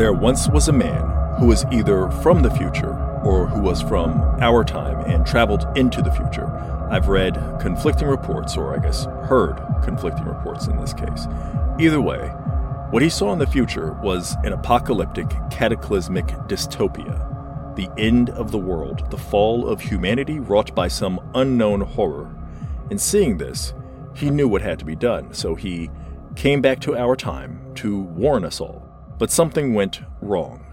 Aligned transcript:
There 0.00 0.14
once 0.14 0.48
was 0.48 0.68
a 0.68 0.72
man 0.72 1.10
who 1.38 1.44
was 1.48 1.66
either 1.70 2.08
from 2.22 2.40
the 2.40 2.50
future 2.50 2.94
or 3.22 3.46
who 3.46 3.60
was 3.60 3.82
from 3.82 4.18
our 4.40 4.64
time 4.64 4.98
and 5.00 5.26
traveled 5.26 5.66
into 5.76 6.00
the 6.00 6.10
future. 6.10 6.46
I've 6.90 7.08
read 7.08 7.34
conflicting 7.60 8.08
reports, 8.08 8.56
or 8.56 8.74
I 8.74 8.78
guess 8.78 9.04
heard 9.28 9.62
conflicting 9.84 10.24
reports 10.24 10.68
in 10.68 10.78
this 10.78 10.94
case. 10.94 11.26
Either 11.78 12.00
way, 12.00 12.28
what 12.88 13.02
he 13.02 13.10
saw 13.10 13.30
in 13.34 13.38
the 13.38 13.46
future 13.46 13.92
was 14.02 14.36
an 14.42 14.54
apocalyptic, 14.54 15.28
cataclysmic 15.50 16.28
dystopia. 16.48 17.76
The 17.76 17.90
end 17.98 18.30
of 18.30 18.52
the 18.52 18.58
world, 18.58 19.10
the 19.10 19.18
fall 19.18 19.68
of 19.68 19.82
humanity 19.82 20.40
wrought 20.40 20.74
by 20.74 20.88
some 20.88 21.20
unknown 21.34 21.82
horror. 21.82 22.34
In 22.88 22.96
seeing 22.96 23.36
this, 23.36 23.74
he 24.14 24.30
knew 24.30 24.48
what 24.48 24.62
had 24.62 24.78
to 24.78 24.86
be 24.86 24.96
done, 24.96 25.34
so 25.34 25.56
he 25.56 25.90
came 26.36 26.62
back 26.62 26.80
to 26.80 26.96
our 26.96 27.16
time 27.16 27.60
to 27.74 28.00
warn 28.00 28.46
us 28.46 28.62
all. 28.62 28.89
But 29.20 29.30
something 29.30 29.74
went 29.74 30.00
wrong. 30.22 30.64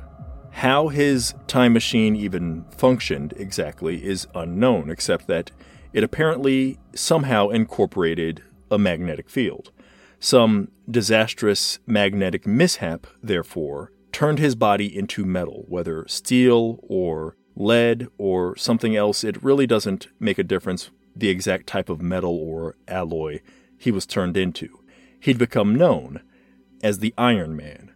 How 0.51 0.87
his 0.87 1.35
time 1.47 1.73
machine 1.73 2.15
even 2.15 2.63
functioned 2.69 3.33
exactly 3.35 4.05
is 4.05 4.25
unknown, 4.33 4.89
except 4.89 5.27
that 5.27 5.51
it 5.91 6.01
apparently 6.01 6.79
somehow 6.95 7.49
incorporated 7.49 8.41
a 8.71 8.77
magnetic 8.79 9.29
field. 9.29 9.71
Some 10.21 10.69
disastrous 10.89 11.79
magnetic 11.85 12.47
mishap, 12.47 13.05
therefore, 13.21 13.91
turned 14.13 14.39
his 14.39 14.55
body 14.55 14.97
into 14.97 15.25
metal, 15.25 15.65
whether 15.67 16.07
steel 16.07 16.79
or 16.83 17.35
lead 17.53 18.07
or 18.17 18.55
something 18.55 18.95
else. 18.95 19.25
It 19.25 19.43
really 19.43 19.67
doesn't 19.67 20.07
make 20.21 20.37
a 20.37 20.43
difference 20.43 20.89
the 21.13 21.27
exact 21.27 21.67
type 21.67 21.89
of 21.89 22.01
metal 22.01 22.37
or 22.37 22.77
alloy 22.87 23.41
he 23.77 23.91
was 23.91 24.05
turned 24.05 24.37
into. 24.37 24.79
He'd 25.19 25.37
become 25.37 25.75
known 25.75 26.21
as 26.81 26.99
the 26.99 27.13
Iron 27.17 27.53
Man. 27.53 27.86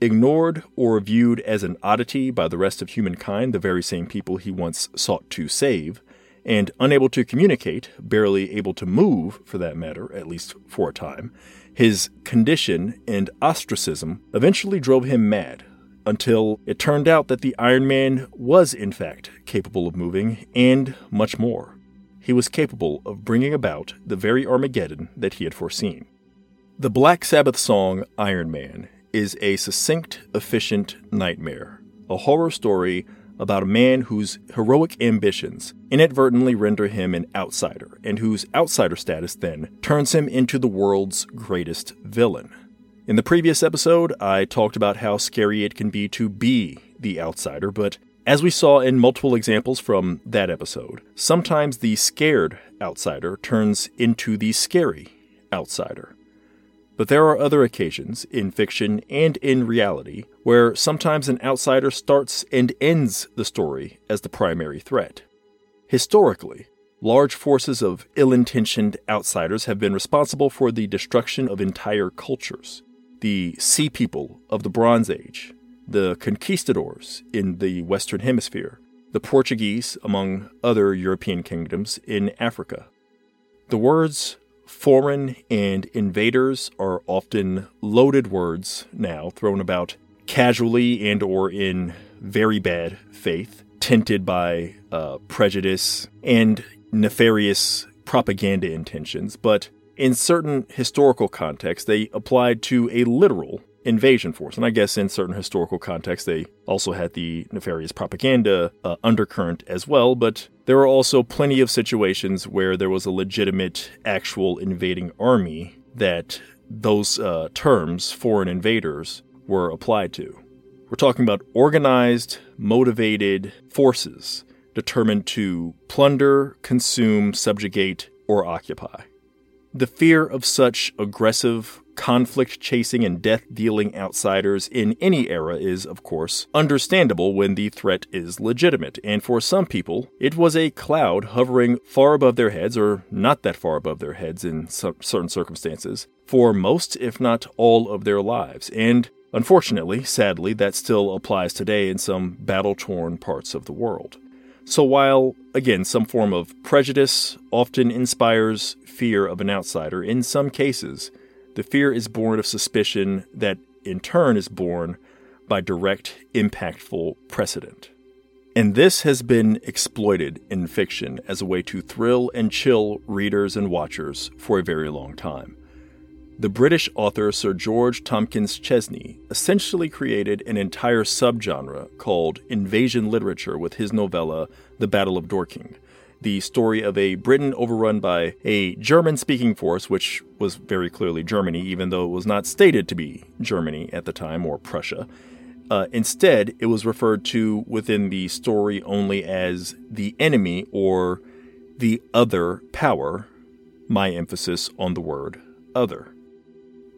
Ignored 0.00 0.62
or 0.76 1.00
viewed 1.00 1.40
as 1.40 1.64
an 1.64 1.76
oddity 1.82 2.30
by 2.30 2.46
the 2.46 2.58
rest 2.58 2.80
of 2.80 2.90
humankind, 2.90 3.52
the 3.52 3.58
very 3.58 3.82
same 3.82 4.06
people 4.06 4.36
he 4.36 4.50
once 4.50 4.88
sought 4.94 5.28
to 5.30 5.48
save, 5.48 6.00
and 6.44 6.70
unable 6.78 7.08
to 7.08 7.24
communicate, 7.24 7.90
barely 7.98 8.54
able 8.56 8.74
to 8.74 8.86
move, 8.86 9.40
for 9.44 9.58
that 9.58 9.76
matter, 9.76 10.12
at 10.14 10.28
least 10.28 10.54
for 10.68 10.90
a 10.90 10.94
time, 10.94 11.32
his 11.74 12.10
condition 12.22 13.00
and 13.08 13.28
ostracism 13.42 14.22
eventually 14.32 14.78
drove 14.78 15.04
him 15.04 15.28
mad, 15.28 15.64
until 16.06 16.60
it 16.64 16.78
turned 16.78 17.08
out 17.08 17.26
that 17.26 17.40
the 17.40 17.54
Iron 17.58 17.88
Man 17.88 18.28
was, 18.32 18.72
in 18.72 18.92
fact, 18.92 19.30
capable 19.46 19.88
of 19.88 19.96
moving, 19.96 20.46
and 20.54 20.94
much 21.10 21.40
more. 21.40 21.74
He 22.20 22.32
was 22.32 22.48
capable 22.48 23.02
of 23.04 23.24
bringing 23.24 23.52
about 23.52 23.94
the 24.06 24.16
very 24.16 24.46
Armageddon 24.46 25.08
that 25.16 25.34
he 25.34 25.44
had 25.44 25.54
foreseen. 25.54 26.06
The 26.78 26.90
Black 26.90 27.24
Sabbath 27.24 27.56
song 27.56 28.04
Iron 28.16 28.50
Man 28.50 28.88
is 29.12 29.36
a 29.40 29.56
succinct, 29.56 30.20
efficient 30.34 30.96
nightmare, 31.12 31.80
a 32.08 32.16
horror 32.18 32.50
story 32.50 33.06
about 33.38 33.62
a 33.62 33.66
man 33.66 34.02
whose 34.02 34.38
heroic 34.54 35.00
ambitions 35.00 35.74
inadvertently 35.90 36.54
render 36.54 36.88
him 36.88 37.14
an 37.14 37.26
outsider, 37.34 37.98
and 38.02 38.18
whose 38.18 38.46
outsider 38.54 38.96
status 38.96 39.34
then 39.36 39.68
turns 39.80 40.14
him 40.14 40.28
into 40.28 40.58
the 40.58 40.68
world's 40.68 41.24
greatest 41.24 41.94
villain. 42.02 42.52
In 43.06 43.16
the 43.16 43.22
previous 43.22 43.62
episode, 43.62 44.12
I 44.20 44.44
talked 44.44 44.76
about 44.76 44.98
how 44.98 45.16
scary 45.16 45.64
it 45.64 45.74
can 45.74 45.88
be 45.88 46.08
to 46.10 46.28
be 46.28 46.78
the 46.98 47.20
outsider, 47.20 47.70
but 47.70 47.98
as 48.26 48.42
we 48.42 48.50
saw 48.50 48.80
in 48.80 48.98
multiple 48.98 49.34
examples 49.34 49.80
from 49.80 50.20
that 50.26 50.50
episode, 50.50 51.00
sometimes 51.14 51.78
the 51.78 51.96
scared 51.96 52.58
outsider 52.82 53.38
turns 53.38 53.88
into 53.96 54.36
the 54.36 54.52
scary 54.52 55.08
outsider. 55.50 56.14
But 56.98 57.06
there 57.06 57.24
are 57.28 57.38
other 57.38 57.62
occasions, 57.62 58.24
in 58.24 58.50
fiction 58.50 59.02
and 59.08 59.36
in 59.36 59.68
reality, 59.68 60.24
where 60.42 60.74
sometimes 60.74 61.28
an 61.28 61.38
outsider 61.44 61.92
starts 61.92 62.44
and 62.50 62.72
ends 62.80 63.28
the 63.36 63.44
story 63.44 64.00
as 64.10 64.22
the 64.22 64.28
primary 64.28 64.80
threat. 64.80 65.22
Historically, 65.86 66.66
large 67.00 67.36
forces 67.36 67.82
of 67.82 68.08
ill 68.16 68.32
intentioned 68.32 68.96
outsiders 69.08 69.66
have 69.66 69.78
been 69.78 69.94
responsible 69.94 70.50
for 70.50 70.72
the 70.72 70.88
destruction 70.88 71.48
of 71.48 71.60
entire 71.60 72.10
cultures. 72.10 72.82
The 73.20 73.54
Sea 73.60 73.88
People 73.88 74.40
of 74.50 74.64
the 74.64 74.68
Bronze 74.68 75.08
Age, 75.08 75.54
the 75.86 76.16
conquistadors 76.16 77.22
in 77.32 77.58
the 77.58 77.82
Western 77.82 78.20
Hemisphere, 78.20 78.80
the 79.12 79.20
Portuguese, 79.20 79.96
among 80.02 80.50
other 80.64 80.92
European 80.94 81.44
kingdoms 81.44 82.00
in 82.08 82.32
Africa. 82.40 82.86
The 83.68 83.78
words 83.78 84.36
foreign 84.68 85.34
and 85.50 85.86
invaders 85.86 86.70
are 86.78 87.02
often 87.06 87.66
loaded 87.80 88.28
words 88.28 88.84
now 88.92 89.30
thrown 89.30 89.60
about 89.60 89.96
casually 90.26 91.10
and 91.10 91.22
or 91.22 91.50
in 91.50 91.94
very 92.20 92.58
bad 92.58 92.98
faith 93.10 93.64
tinted 93.80 94.26
by 94.26 94.74
uh, 94.92 95.18
prejudice 95.28 96.08
and 96.22 96.62
nefarious 96.92 97.86
propaganda 98.04 98.70
intentions. 98.70 99.36
But 99.36 99.70
in 99.96 100.14
certain 100.14 100.66
historical 100.68 101.28
contexts 101.28 101.86
they 101.86 102.10
applied 102.12 102.62
to 102.62 102.90
a 102.92 103.04
literal 103.04 103.62
invasion 103.88 104.32
force. 104.32 104.56
And 104.56 104.66
I 104.66 104.70
guess 104.70 104.98
in 104.98 105.08
certain 105.08 105.34
historical 105.34 105.78
contexts, 105.78 106.26
they 106.26 106.44
also 106.66 106.92
had 106.92 107.14
the 107.14 107.46
nefarious 107.50 107.90
propaganda 107.92 108.70
uh, 108.84 108.96
undercurrent 109.02 109.64
as 109.66 109.88
well. 109.88 110.14
But 110.14 110.48
there 110.66 110.78
are 110.78 110.86
also 110.86 111.22
plenty 111.22 111.60
of 111.60 111.70
situations 111.70 112.46
where 112.46 112.76
there 112.76 112.90
was 112.90 113.06
a 113.06 113.10
legitimate, 113.10 113.90
actual 114.04 114.58
invading 114.58 115.12
army 115.18 115.78
that 115.94 116.40
those 116.70 117.18
uh, 117.18 117.48
terms, 117.54 118.12
foreign 118.12 118.48
invaders, 118.48 119.22
were 119.46 119.70
applied 119.70 120.12
to. 120.12 120.38
We're 120.90 120.96
talking 120.96 121.24
about 121.24 121.42
organized, 121.54 122.38
motivated 122.56 123.52
forces 123.70 124.44
determined 124.74 125.26
to 125.26 125.74
plunder, 125.88 126.56
consume, 126.62 127.34
subjugate, 127.34 128.10
or 128.28 128.46
occupy. 128.46 129.02
The 129.74 129.88
fear 129.88 130.24
of 130.24 130.44
such 130.44 130.92
aggressive, 130.98 131.82
conflict 131.98 132.60
chasing 132.60 133.04
and 133.04 133.20
death 133.20 133.42
dealing 133.52 133.94
outsiders 133.94 134.68
in 134.68 134.96
any 135.00 135.28
era 135.28 135.56
is, 135.56 135.84
of 135.84 136.04
course, 136.04 136.46
understandable 136.54 137.34
when 137.34 137.56
the 137.56 137.68
threat 137.68 138.06
is 138.12 138.38
legitimate, 138.38 138.98
and 139.02 139.22
for 139.22 139.40
some 139.40 139.66
people, 139.66 140.08
it 140.20 140.36
was 140.36 140.56
a 140.56 140.70
cloud 140.70 141.24
hovering 141.36 141.76
far 141.84 142.14
above 142.14 142.36
their 142.36 142.50
heads, 142.50 142.78
or 142.78 143.04
not 143.10 143.42
that 143.42 143.56
far 143.56 143.74
above 143.74 143.98
their 143.98 144.12
heads 144.12 144.44
in 144.44 144.68
certain 144.68 145.28
circumstances, 145.28 146.06
for 146.24 146.54
most, 146.54 146.94
if 146.96 147.20
not 147.20 147.46
all, 147.56 147.90
of 147.90 148.04
their 148.04 148.22
lives, 148.22 148.70
and 148.70 149.10
unfortunately, 149.32 150.04
sadly, 150.04 150.52
that 150.52 150.76
still 150.76 151.14
applies 151.16 151.52
today 151.52 151.90
in 151.90 151.98
some 151.98 152.36
battle 152.38 152.76
torn 152.76 153.18
parts 153.18 153.54
of 153.54 153.64
the 153.64 153.72
world. 153.72 154.18
So, 154.64 154.84
while, 154.84 155.34
again, 155.52 155.84
some 155.84 156.04
form 156.04 156.32
of 156.32 156.54
prejudice 156.62 157.36
often 157.50 157.90
inspires 157.90 158.76
fear 158.86 159.26
of 159.26 159.40
an 159.40 159.50
outsider, 159.50 160.02
in 160.02 160.22
some 160.22 160.48
cases, 160.48 161.10
the 161.58 161.64
fear 161.64 161.92
is 161.92 162.06
born 162.06 162.38
of 162.38 162.46
suspicion 162.46 163.24
that, 163.34 163.58
in 163.82 163.98
turn, 163.98 164.36
is 164.36 164.46
born 164.46 164.96
by 165.48 165.60
direct, 165.60 166.14
impactful 166.32 167.16
precedent. 167.26 167.90
And 168.54 168.76
this 168.76 169.02
has 169.02 169.22
been 169.22 169.58
exploited 169.64 170.40
in 170.48 170.68
fiction 170.68 171.18
as 171.26 171.42
a 171.42 171.44
way 171.44 171.62
to 171.62 171.80
thrill 171.80 172.30
and 172.32 172.52
chill 172.52 173.00
readers 173.08 173.56
and 173.56 173.70
watchers 173.70 174.30
for 174.38 174.60
a 174.60 174.62
very 174.62 174.88
long 174.88 175.16
time. 175.16 175.56
The 176.38 176.48
British 176.48 176.88
author 176.94 177.32
Sir 177.32 177.54
George 177.54 178.04
Tomkyns 178.04 178.62
Chesney 178.62 179.18
essentially 179.28 179.88
created 179.88 180.44
an 180.46 180.56
entire 180.56 181.02
subgenre 181.02 181.88
called 181.98 182.38
invasion 182.48 183.10
literature 183.10 183.58
with 183.58 183.74
his 183.74 183.92
novella 183.92 184.46
The 184.78 184.86
Battle 184.86 185.16
of 185.16 185.26
Dorking, 185.26 185.74
the 186.20 186.40
story 186.40 186.82
of 186.82 186.98
a 186.98 187.14
Britain 187.14 187.54
overrun 187.54 188.00
by 188.00 188.34
a 188.44 188.74
German 188.76 189.16
speaking 189.16 189.54
force, 189.54 189.88
which 189.88 190.22
was 190.38 190.56
very 190.56 190.90
clearly 190.90 191.22
Germany, 191.22 191.60
even 191.60 191.90
though 191.90 192.04
it 192.04 192.08
was 192.08 192.26
not 192.26 192.46
stated 192.46 192.88
to 192.88 192.94
be 192.94 193.24
Germany 193.40 193.88
at 193.92 194.04
the 194.04 194.12
time 194.12 194.44
or 194.46 194.58
Prussia, 194.58 195.06
Uh, 195.70 195.86
instead, 195.92 196.54
it 196.58 196.66
was 196.66 196.86
referred 196.86 197.26
to 197.26 197.62
within 197.66 198.08
the 198.08 198.26
story 198.28 198.82
only 198.84 199.22
as 199.22 199.76
the 199.90 200.14
enemy 200.18 200.66
or 200.72 201.20
the 201.76 202.00
other 202.14 202.62
power, 202.72 203.28
my 203.86 204.10
emphasis 204.10 204.70
on 204.78 204.94
the 204.94 205.00
word 205.00 205.40
other. 205.74 206.08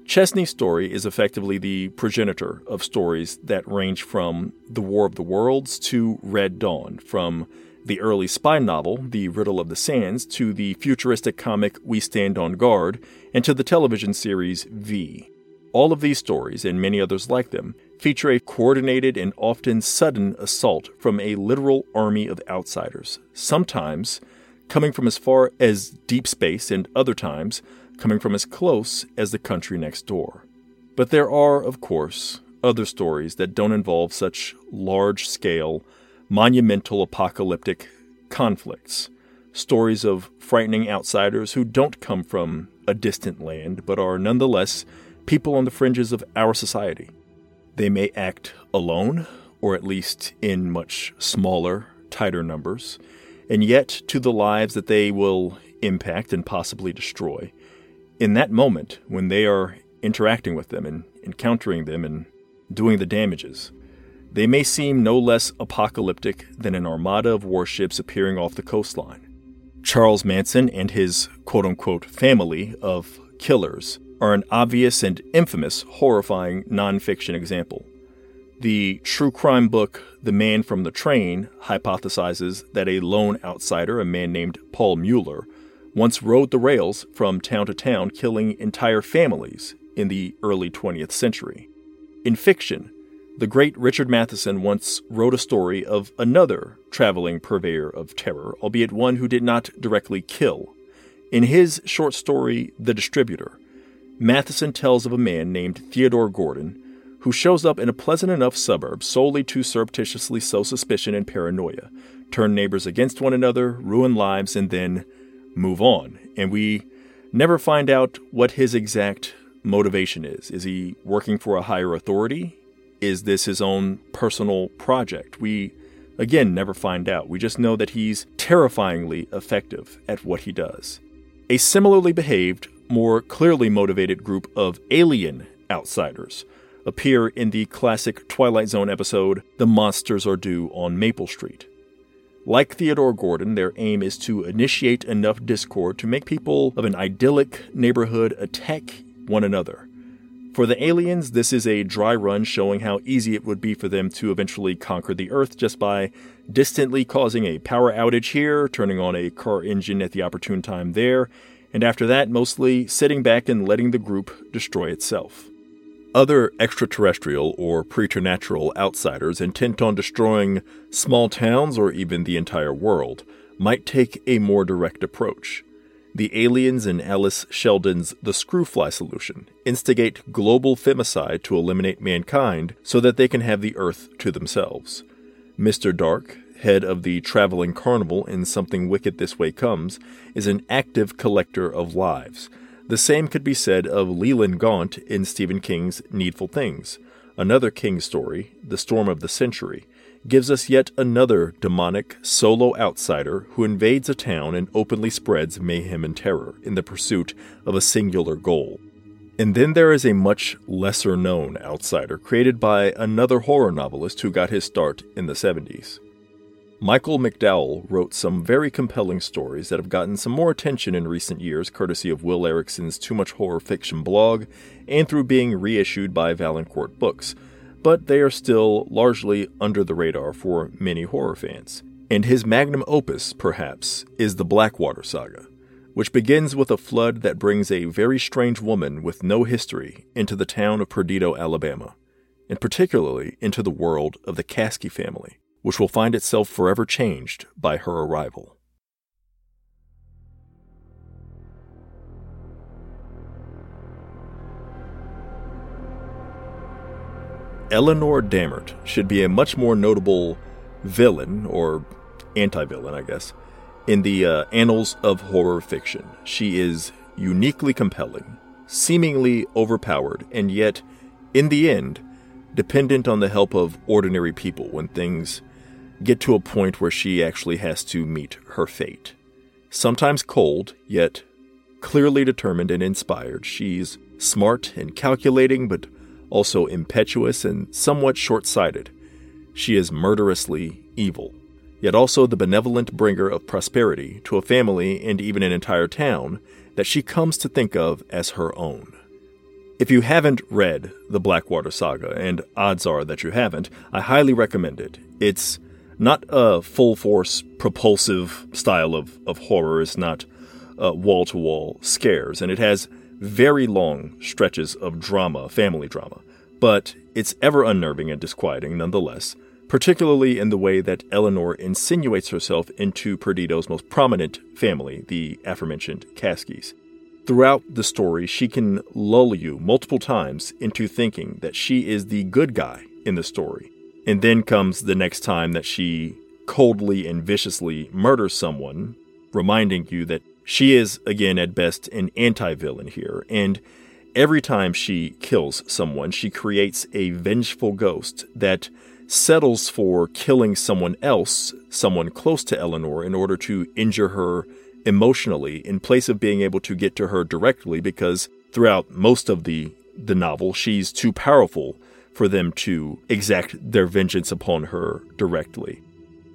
Chesney's 0.04 0.50
story 0.50 0.92
is 0.92 1.04
effectively 1.04 1.58
the 1.58 1.88
progenitor 1.90 2.62
of 2.66 2.82
stories 2.82 3.38
that 3.42 3.66
range 3.66 4.02
from 4.02 4.52
The 4.68 4.80
War 4.80 5.04
of 5.04 5.16
the 5.16 5.22
Worlds 5.22 5.78
to 5.90 6.18
Red 6.22 6.58
Dawn, 6.58 6.98
from 6.98 7.46
the 7.84 8.00
early 8.00 8.26
spy 8.26 8.58
novel, 8.58 8.98
The 8.98 9.28
Riddle 9.28 9.60
of 9.60 9.68
the 9.68 9.76
Sands, 9.76 10.26
to 10.26 10.52
the 10.52 10.74
futuristic 10.74 11.36
comic 11.36 11.78
We 11.84 12.00
Stand 12.00 12.38
on 12.38 12.52
Guard, 12.52 13.02
and 13.32 13.44
to 13.44 13.54
the 13.54 13.64
television 13.64 14.14
series 14.14 14.64
V. 14.64 15.28
All 15.72 15.92
of 15.92 16.00
these 16.00 16.18
stories, 16.18 16.64
and 16.64 16.80
many 16.80 17.00
others 17.00 17.30
like 17.30 17.50
them, 17.50 17.74
feature 17.98 18.30
a 18.30 18.40
coordinated 18.40 19.16
and 19.16 19.32
often 19.36 19.80
sudden 19.80 20.34
assault 20.38 20.88
from 20.98 21.20
a 21.20 21.36
literal 21.36 21.84
army 21.94 22.26
of 22.26 22.42
outsiders, 22.48 23.18
sometimes 23.34 24.20
coming 24.68 24.92
from 24.92 25.06
as 25.06 25.18
far 25.18 25.52
as 25.60 25.90
deep 26.06 26.26
space, 26.26 26.70
and 26.70 26.88
other 26.94 27.14
times 27.14 27.62
coming 27.98 28.18
from 28.18 28.34
as 28.34 28.46
close 28.46 29.04
as 29.16 29.30
the 29.30 29.38
country 29.38 29.78
next 29.78 30.06
door. 30.06 30.44
But 30.96 31.10
there 31.10 31.30
are, 31.30 31.62
of 31.62 31.80
course, 31.80 32.40
other 32.62 32.84
stories 32.84 33.36
that 33.36 33.54
don't 33.54 33.72
involve 33.72 34.12
such 34.12 34.54
large 34.70 35.28
scale, 35.28 35.82
monumental 36.30 37.02
apocalyptic 37.02 37.88
conflicts. 38.28 39.10
Stories 39.52 40.04
of 40.04 40.30
frightening 40.38 40.88
outsiders 40.88 41.54
who 41.54 41.64
don't 41.64 42.00
come 42.00 42.22
from 42.22 42.68
a 42.86 42.94
distant 42.94 43.40
land, 43.40 43.84
but 43.84 43.98
are 43.98 44.16
nonetheless 44.16 44.84
people 45.26 45.56
on 45.56 45.64
the 45.64 45.72
fringes 45.72 46.12
of 46.12 46.22
our 46.36 46.54
society. 46.54 47.10
They 47.74 47.88
may 47.88 48.12
act 48.14 48.54
alone, 48.72 49.26
or 49.60 49.74
at 49.74 49.82
least 49.82 50.34
in 50.40 50.70
much 50.70 51.12
smaller, 51.18 51.88
tighter 52.10 52.44
numbers, 52.44 53.00
and 53.50 53.64
yet 53.64 53.88
to 53.88 54.20
the 54.20 54.32
lives 54.32 54.74
that 54.74 54.86
they 54.86 55.10
will 55.10 55.58
impact 55.82 56.32
and 56.32 56.46
possibly 56.46 56.92
destroy, 56.92 57.52
in 58.20 58.34
that 58.34 58.52
moment 58.52 59.00
when 59.08 59.28
they 59.28 59.46
are 59.46 59.78
interacting 60.00 60.54
with 60.54 60.68
them 60.68 60.86
and 60.86 61.02
encountering 61.24 61.86
them 61.86 62.04
and 62.04 62.26
doing 62.72 62.98
the 62.98 63.06
damages, 63.06 63.72
they 64.32 64.46
may 64.46 64.62
seem 64.62 65.02
no 65.02 65.18
less 65.18 65.52
apocalyptic 65.58 66.46
than 66.56 66.74
an 66.74 66.86
armada 66.86 67.30
of 67.30 67.44
warships 67.44 67.98
appearing 67.98 68.38
off 68.38 68.54
the 68.54 68.62
coastline. 68.62 69.26
Charles 69.82 70.24
Manson 70.24 70.68
and 70.70 70.90
his 70.90 71.28
quote 71.44 71.66
unquote 71.66 72.04
family 72.04 72.74
of 72.82 73.18
killers 73.38 73.98
are 74.20 74.34
an 74.34 74.44
obvious 74.50 75.02
and 75.02 75.20
infamous, 75.32 75.82
horrifying 75.82 76.64
nonfiction 76.64 77.34
example. 77.34 77.84
The 78.60 79.00
true 79.04 79.30
crime 79.30 79.68
book 79.68 80.02
The 80.22 80.32
Man 80.32 80.62
from 80.62 80.84
the 80.84 80.90
Train 80.90 81.48
hypothesizes 81.62 82.70
that 82.74 82.88
a 82.88 83.00
lone 83.00 83.40
outsider, 83.42 84.00
a 84.00 84.04
man 84.04 84.32
named 84.32 84.58
Paul 84.72 84.96
Mueller, 84.96 85.46
once 85.94 86.22
rode 86.22 86.50
the 86.50 86.58
rails 86.58 87.06
from 87.14 87.40
town 87.40 87.66
to 87.66 87.74
town, 87.74 88.10
killing 88.10 88.58
entire 88.58 89.02
families 89.02 89.74
in 89.96 90.08
the 90.08 90.36
early 90.42 90.70
20th 90.70 91.10
century. 91.10 91.68
In 92.24 92.36
fiction, 92.36 92.92
the 93.40 93.46
great 93.46 93.76
Richard 93.78 94.10
Matheson 94.10 94.60
once 94.60 95.00
wrote 95.08 95.32
a 95.32 95.38
story 95.38 95.82
of 95.82 96.12
another 96.18 96.76
traveling 96.90 97.40
purveyor 97.40 97.88
of 97.88 98.14
terror, 98.14 98.54
albeit 98.60 98.92
one 98.92 99.16
who 99.16 99.26
did 99.26 99.42
not 99.42 99.70
directly 99.80 100.20
kill. 100.20 100.74
In 101.32 101.44
his 101.44 101.80
short 101.86 102.12
story, 102.12 102.74
The 102.78 102.92
Distributor, 102.92 103.58
Matheson 104.18 104.74
tells 104.74 105.06
of 105.06 105.12
a 105.14 105.18
man 105.18 105.52
named 105.52 105.78
Theodore 105.90 106.28
Gordon 106.28 106.82
who 107.20 107.32
shows 107.32 107.64
up 107.64 107.78
in 107.78 107.88
a 107.88 107.94
pleasant 107.94 108.30
enough 108.30 108.58
suburb 108.58 109.02
solely 109.02 109.42
to 109.44 109.62
surreptitiously 109.62 110.40
sow 110.40 110.62
suspicion 110.62 111.14
and 111.14 111.26
paranoia, 111.26 111.88
turn 112.30 112.54
neighbors 112.54 112.86
against 112.86 113.22
one 113.22 113.32
another, 113.32 113.72
ruin 113.72 114.14
lives, 114.14 114.54
and 114.54 114.68
then 114.68 115.06
move 115.54 115.80
on. 115.80 116.18
And 116.36 116.52
we 116.52 116.82
never 117.32 117.58
find 117.58 117.88
out 117.88 118.18
what 118.32 118.52
his 118.52 118.74
exact 118.74 119.34
motivation 119.62 120.26
is. 120.26 120.50
Is 120.50 120.64
he 120.64 120.94
working 121.04 121.38
for 121.38 121.56
a 121.56 121.62
higher 121.62 121.94
authority? 121.94 122.58
Is 123.00 123.22
this 123.22 123.46
his 123.46 123.60
own 123.60 123.98
personal 124.12 124.68
project? 124.70 125.40
We, 125.40 125.72
again, 126.18 126.54
never 126.54 126.74
find 126.74 127.08
out. 127.08 127.28
We 127.28 127.38
just 127.38 127.58
know 127.58 127.76
that 127.76 127.90
he's 127.90 128.26
terrifyingly 128.36 129.28
effective 129.32 129.98
at 130.08 130.24
what 130.24 130.40
he 130.40 130.52
does. 130.52 131.00
A 131.48 131.56
similarly 131.56 132.12
behaved, 132.12 132.68
more 132.88 133.22
clearly 133.22 133.68
motivated 133.68 134.22
group 134.22 134.50
of 134.56 134.80
alien 134.90 135.46
outsiders 135.70 136.44
appear 136.86 137.28
in 137.28 137.50
the 137.50 137.66
classic 137.66 138.28
Twilight 138.28 138.68
Zone 138.68 138.90
episode, 138.90 139.42
The 139.58 139.66
Monsters 139.66 140.26
Are 140.26 140.36
Due 140.36 140.70
on 140.72 140.98
Maple 140.98 141.26
Street. 141.26 141.66
Like 142.46 142.74
Theodore 142.74 143.12
Gordon, 143.12 143.54
their 143.54 143.72
aim 143.76 144.02
is 144.02 144.16
to 144.18 144.44
initiate 144.44 145.04
enough 145.04 145.44
discord 145.44 145.98
to 145.98 146.06
make 146.06 146.24
people 146.24 146.72
of 146.76 146.84
an 146.84 146.96
idyllic 146.96 147.74
neighborhood 147.74 148.34
attack 148.38 149.02
one 149.26 149.44
another. 149.44 149.89
For 150.52 150.66
the 150.66 150.82
aliens, 150.82 151.30
this 151.30 151.52
is 151.52 151.64
a 151.64 151.84
dry 151.84 152.12
run 152.14 152.42
showing 152.42 152.80
how 152.80 152.98
easy 153.04 153.36
it 153.36 153.44
would 153.44 153.60
be 153.60 153.72
for 153.74 153.88
them 153.88 154.10
to 154.10 154.32
eventually 154.32 154.74
conquer 154.74 155.14
the 155.14 155.30
Earth 155.30 155.56
just 155.56 155.78
by 155.78 156.10
distantly 156.50 157.04
causing 157.04 157.44
a 157.44 157.60
power 157.60 157.92
outage 157.92 158.32
here, 158.32 158.68
turning 158.68 158.98
on 158.98 159.14
a 159.14 159.30
car 159.30 159.62
engine 159.62 160.02
at 160.02 160.10
the 160.10 160.22
opportune 160.22 160.60
time 160.60 160.94
there, 160.94 161.28
and 161.72 161.84
after 161.84 162.04
that, 162.08 162.28
mostly 162.28 162.88
sitting 162.88 163.22
back 163.22 163.48
and 163.48 163.66
letting 163.66 163.92
the 163.92 163.98
group 163.98 164.52
destroy 164.52 164.90
itself. 164.90 165.44
Other 166.12 166.50
extraterrestrial 166.58 167.54
or 167.56 167.84
preternatural 167.84 168.72
outsiders 168.76 169.40
intent 169.40 169.80
on 169.80 169.94
destroying 169.94 170.62
small 170.90 171.28
towns 171.28 171.78
or 171.78 171.92
even 171.92 172.24
the 172.24 172.36
entire 172.36 172.74
world 172.74 173.22
might 173.56 173.86
take 173.86 174.20
a 174.26 174.40
more 174.40 174.64
direct 174.64 175.04
approach. 175.04 175.62
The 176.14 176.44
aliens 176.44 176.86
in 176.86 177.00
Alice 177.00 177.46
Sheldon's 177.50 178.14
The 178.22 178.32
Screwfly 178.32 178.92
Solution 178.92 179.48
instigate 179.64 180.32
global 180.32 180.76
femicide 180.76 181.42
to 181.44 181.56
eliminate 181.56 182.00
mankind 182.00 182.74
so 182.82 183.00
that 183.00 183.16
they 183.16 183.28
can 183.28 183.42
have 183.42 183.60
the 183.60 183.76
Earth 183.76 184.08
to 184.18 184.30
themselves. 184.32 185.04
Mr. 185.58 185.96
Dark, 185.96 186.38
head 186.60 186.84
of 186.84 187.02
the 187.02 187.20
traveling 187.20 187.72
carnival 187.72 188.24
in 188.24 188.44
Something 188.44 188.88
Wicked 188.88 189.18
This 189.18 189.38
Way 189.38 189.52
Comes, 189.52 190.00
is 190.34 190.46
an 190.46 190.64
active 190.68 191.16
collector 191.16 191.72
of 191.72 191.94
lives 191.94 192.48
the 192.90 192.98
same 192.98 193.28
could 193.28 193.44
be 193.44 193.54
said 193.54 193.86
of 193.86 194.08
Leland 194.08 194.58
Gaunt 194.58 194.98
in 194.98 195.24
Stephen 195.24 195.60
King's 195.60 196.02
Needful 196.10 196.48
Things. 196.48 196.98
Another 197.36 197.70
King 197.70 198.00
story, 198.00 198.50
The 198.66 198.76
Storm 198.76 199.08
of 199.08 199.20
the 199.20 199.28
Century, 199.28 199.86
gives 200.28 200.50
us 200.50 200.68
yet 200.68 200.90
another 200.96 201.54
demonic 201.60 202.16
solo 202.22 202.76
outsider 202.76 203.46
who 203.50 203.64
invades 203.64 204.08
a 204.08 204.14
town 204.14 204.54
and 204.54 204.68
openly 204.74 205.10
spreads 205.10 205.60
mayhem 205.60 206.04
and 206.04 206.16
terror 206.16 206.54
in 206.62 206.74
the 206.74 206.82
pursuit 206.82 207.34
of 207.64 207.74
a 207.74 207.80
singular 207.80 208.36
goal. 208.36 208.78
And 209.38 209.54
then 209.54 209.72
there 209.72 209.92
is 209.92 210.04
a 210.04 210.12
much 210.12 210.58
lesser 210.66 211.16
known 211.16 211.56
outsider 211.58 212.18
created 212.18 212.60
by 212.60 212.92
another 212.96 213.40
horror 213.40 213.72
novelist 213.72 214.20
who 214.20 214.30
got 214.30 214.50
his 214.50 214.64
start 214.64 215.02
in 215.16 215.26
the 215.26 215.32
70s. 215.32 215.98
Michael 216.82 217.18
McDowell 217.18 217.84
wrote 217.90 218.14
some 218.14 218.42
very 218.42 218.70
compelling 218.70 219.20
stories 219.20 219.68
that 219.68 219.78
have 219.78 219.90
gotten 219.90 220.16
some 220.16 220.32
more 220.32 220.50
attention 220.50 220.94
in 220.94 221.06
recent 221.06 221.42
years, 221.42 221.68
courtesy 221.68 222.08
of 222.08 222.22
Will 222.22 222.40
Errickson's 222.40 222.98
Too 222.98 223.14
Much 223.14 223.32
Horror 223.32 223.60
Fiction 223.60 224.02
blog 224.02 224.46
and 224.88 225.06
through 225.06 225.24
being 225.24 225.54
reissued 225.54 226.14
by 226.14 226.32
Valancourt 226.32 226.98
Books, 226.98 227.34
but 227.82 228.06
they 228.06 228.20
are 228.20 228.30
still 228.30 228.86
largely 228.90 229.48
under 229.60 229.84
the 229.84 229.94
radar 229.94 230.32
for 230.32 230.70
many 230.78 231.02
horror 231.02 231.36
fans. 231.36 231.82
And 232.10 232.24
his 232.24 232.44
magnum 232.44 232.84
opus, 232.86 233.32
perhaps, 233.32 234.04
is 234.18 234.36
the 234.36 234.44
Blackwater 234.44 235.02
Saga, 235.02 235.46
which 235.94 236.12
begins 236.12 236.56
with 236.56 236.70
a 236.70 236.76
flood 236.76 237.22
that 237.22 237.38
brings 237.38 237.70
a 237.70 237.84
very 237.84 238.18
strange 238.18 238.60
woman 238.60 239.02
with 239.02 239.22
no 239.22 239.44
history 239.44 240.06
into 240.14 240.34
the 240.34 240.46
town 240.46 240.80
of 240.80 240.88
Perdido, 240.88 241.36
Alabama, 241.36 241.94
and 242.48 242.60
particularly 242.60 243.36
into 243.40 243.62
the 243.62 243.70
world 243.70 244.16
of 244.24 244.36
the 244.36 244.44
Caskey 244.44 244.90
family 244.90 245.38
which 245.62 245.78
will 245.78 245.88
find 245.88 246.14
itself 246.14 246.48
forever 246.48 246.84
changed 246.84 247.46
by 247.56 247.76
her 247.76 247.92
arrival. 247.92 248.56
Elinor 257.70 258.20
Dammert 258.20 258.74
should 258.84 259.06
be 259.06 259.22
a 259.22 259.28
much 259.28 259.56
more 259.56 259.76
notable 259.76 260.36
villain, 260.82 261.46
or 261.46 261.84
anti 262.36 262.64
villain, 262.64 262.94
I 262.94 263.02
guess, 263.02 263.32
in 263.86 264.02
the 264.02 264.26
uh, 264.26 264.44
annals 264.52 264.96
of 265.02 265.20
horror 265.22 265.60
fiction. 265.60 266.08
She 266.24 266.58
is 266.58 266.92
uniquely 267.16 267.72
compelling, 267.72 268.36
seemingly 268.66 269.46
overpowered, 269.54 270.26
and 270.32 270.50
yet, 270.50 270.82
in 271.32 271.48
the 271.48 271.70
end, 271.70 272.00
dependent 272.54 273.06
on 273.06 273.20
the 273.20 273.28
help 273.28 273.54
of 273.54 273.78
ordinary 273.86 274.32
people 274.32 274.68
when 274.68 274.88
things 274.88 275.42
get 276.02 276.18
to 276.20 276.34
a 276.34 276.40
point 276.40 276.80
where 276.80 276.90
she 276.90 277.22
actually 277.22 277.58
has 277.58 277.84
to 277.84 278.06
meet 278.06 278.38
her 278.54 278.66
fate. 278.66 279.14
Sometimes 279.68 280.22
cold, 280.22 280.74
yet 280.86 281.22
clearly 281.80 282.24
determined 282.24 282.70
and 282.70 282.82
inspired, 282.82 283.46
she's 283.46 283.98
smart 284.18 284.76
and 284.76 284.96
calculating, 284.96 285.68
but 285.68 285.86
also 286.30 286.66
impetuous 286.66 287.44
and 287.44 287.74
somewhat 287.74 288.16
short 288.16 288.46
sighted. 288.46 288.90
She 289.52 289.76
is 289.76 289.92
murderously 289.92 290.80
evil, 290.96 291.34
yet 291.80 291.94
also 291.94 292.26
the 292.26 292.36
benevolent 292.36 292.96
bringer 292.96 293.28
of 293.28 293.46
prosperity 293.46 294.20
to 294.24 294.36
a 294.36 294.42
family 294.42 295.04
and 295.06 295.20
even 295.20 295.42
an 295.42 295.52
entire 295.52 295.88
town 295.88 296.40
that 296.76 296.86
she 296.86 297.02
comes 297.02 297.36
to 297.38 297.48
think 297.48 297.76
of 297.76 298.02
as 298.10 298.30
her 298.30 298.56
own. 298.56 298.92
If 299.78 299.90
you 299.90 300.02
haven't 300.02 300.42
read 300.50 300.92
the 301.08 301.20
Blackwater 301.20 301.70
Saga, 301.70 302.10
and 302.12 302.42
odds 302.56 302.86
are 302.86 303.04
that 303.04 303.22
you 303.22 303.30
haven't, 303.30 303.70
I 303.92 304.00
highly 304.00 304.32
recommend 304.32 304.78
it. 304.78 304.98
It's 305.18 305.58
not 305.98 306.24
a 306.28 306.62
full 306.62 306.96
force, 306.96 307.42
propulsive 307.58 308.46
style 308.52 308.94
of, 308.94 309.18
of 309.26 309.38
horror, 309.38 309.82
it's 309.82 309.96
not 309.96 310.24
wall 310.78 311.24
to 311.26 311.36
wall 311.36 311.78
scares, 311.82 312.40
and 312.40 312.50
it 312.50 312.58
has 312.58 312.88
very 313.20 313.66
long 313.66 314.20
stretches 314.20 314.74
of 314.74 314.98
drama, 314.98 315.48
family 315.48 315.88
drama, 315.88 316.20
but 316.60 316.94
it's 317.14 317.34
ever 317.40 317.62
unnerving 317.64 318.10
and 318.10 318.20
disquieting 318.20 318.76
nonetheless, 318.76 319.36
particularly 319.68 320.38
in 320.38 320.50
the 320.50 320.58
way 320.58 320.80
that 320.80 321.04
Elinor 321.12 321.54
insinuates 321.54 322.30
herself 322.30 322.70
into 322.70 323.16
Perdido's 323.16 323.68
most 323.68 323.88
prominent 323.88 324.40
family, 324.56 325.04
the 325.08 325.38
aforementioned 325.44 326.06
Caskeys. 326.16 326.74
Throughout 327.26 327.62
the 327.68 327.84
story, 327.84 328.26
she 328.26 328.48
can 328.48 328.80
lull 328.94 329.34
you 329.34 329.58
multiple 329.58 329.98
times 329.98 330.52
into 330.58 330.88
thinking 330.88 331.38
that 331.42 331.54
she 331.54 331.88
is 331.88 332.06
the 332.06 332.24
good 332.24 332.54
guy 332.54 332.84
in 333.06 333.14
the 333.14 333.22
story. 333.22 333.70
And 334.06 334.22
then 334.22 334.42
comes 334.42 334.82
the 334.82 334.94
next 334.94 335.20
time 335.20 335.52
that 335.52 335.64
she 335.64 336.16
coldly 336.46 337.06
and 337.06 337.22
viciously 337.22 337.88
murders 337.92 338.34
someone, 338.34 338.96
reminding 339.32 339.86
you 339.90 340.04
that 340.06 340.22
she 340.50 340.74
is, 340.74 340.98
again, 341.06 341.38
at 341.38 341.54
best, 341.54 341.86
an 341.92 342.10
anti 342.16 342.56
villain 342.56 342.88
here, 342.88 343.24
and 343.30 343.60
every 344.16 344.40
time 344.40 344.72
she 344.72 345.10
kills 345.20 345.62
someone, 345.72 346.10
she 346.10 346.28
creates 346.28 346.88
a 346.92 347.10
vengeful 347.10 347.70
ghost 347.70 348.24
that 348.34 348.68
settles 349.06 349.68
for 349.68 350.08
killing 350.08 350.56
someone 350.56 350.96
else, 351.02 351.54
someone 351.68 352.10
close 352.10 352.42
to 352.42 352.58
Elinor, 352.58 353.04
in 353.04 353.14
order 353.14 353.36
to 353.36 353.68
injure 353.76 354.08
her 354.08 354.44
emotionally 354.84 355.58
in 355.58 355.78
place 355.78 356.08
of 356.08 356.18
being 356.18 356.40
able 356.40 356.58
to 356.58 356.74
get 356.74 356.96
to 356.96 357.06
her 357.06 357.22
directly 357.22 357.80
because 357.80 358.28
throughout 358.50 358.90
most 358.90 359.28
of 359.28 359.44
the 359.44 359.72
the 359.96 360.16
novel 360.16 360.52
she's 360.52 360.92
too 360.92 361.12
powerful 361.12 361.76
for 362.12 362.26
them 362.26 362.50
to 362.50 362.98
exact 363.08 363.54
their 363.70 363.86
vengeance 363.86 364.32
upon 364.32 364.64
her 364.64 365.00
directly. 365.16 365.80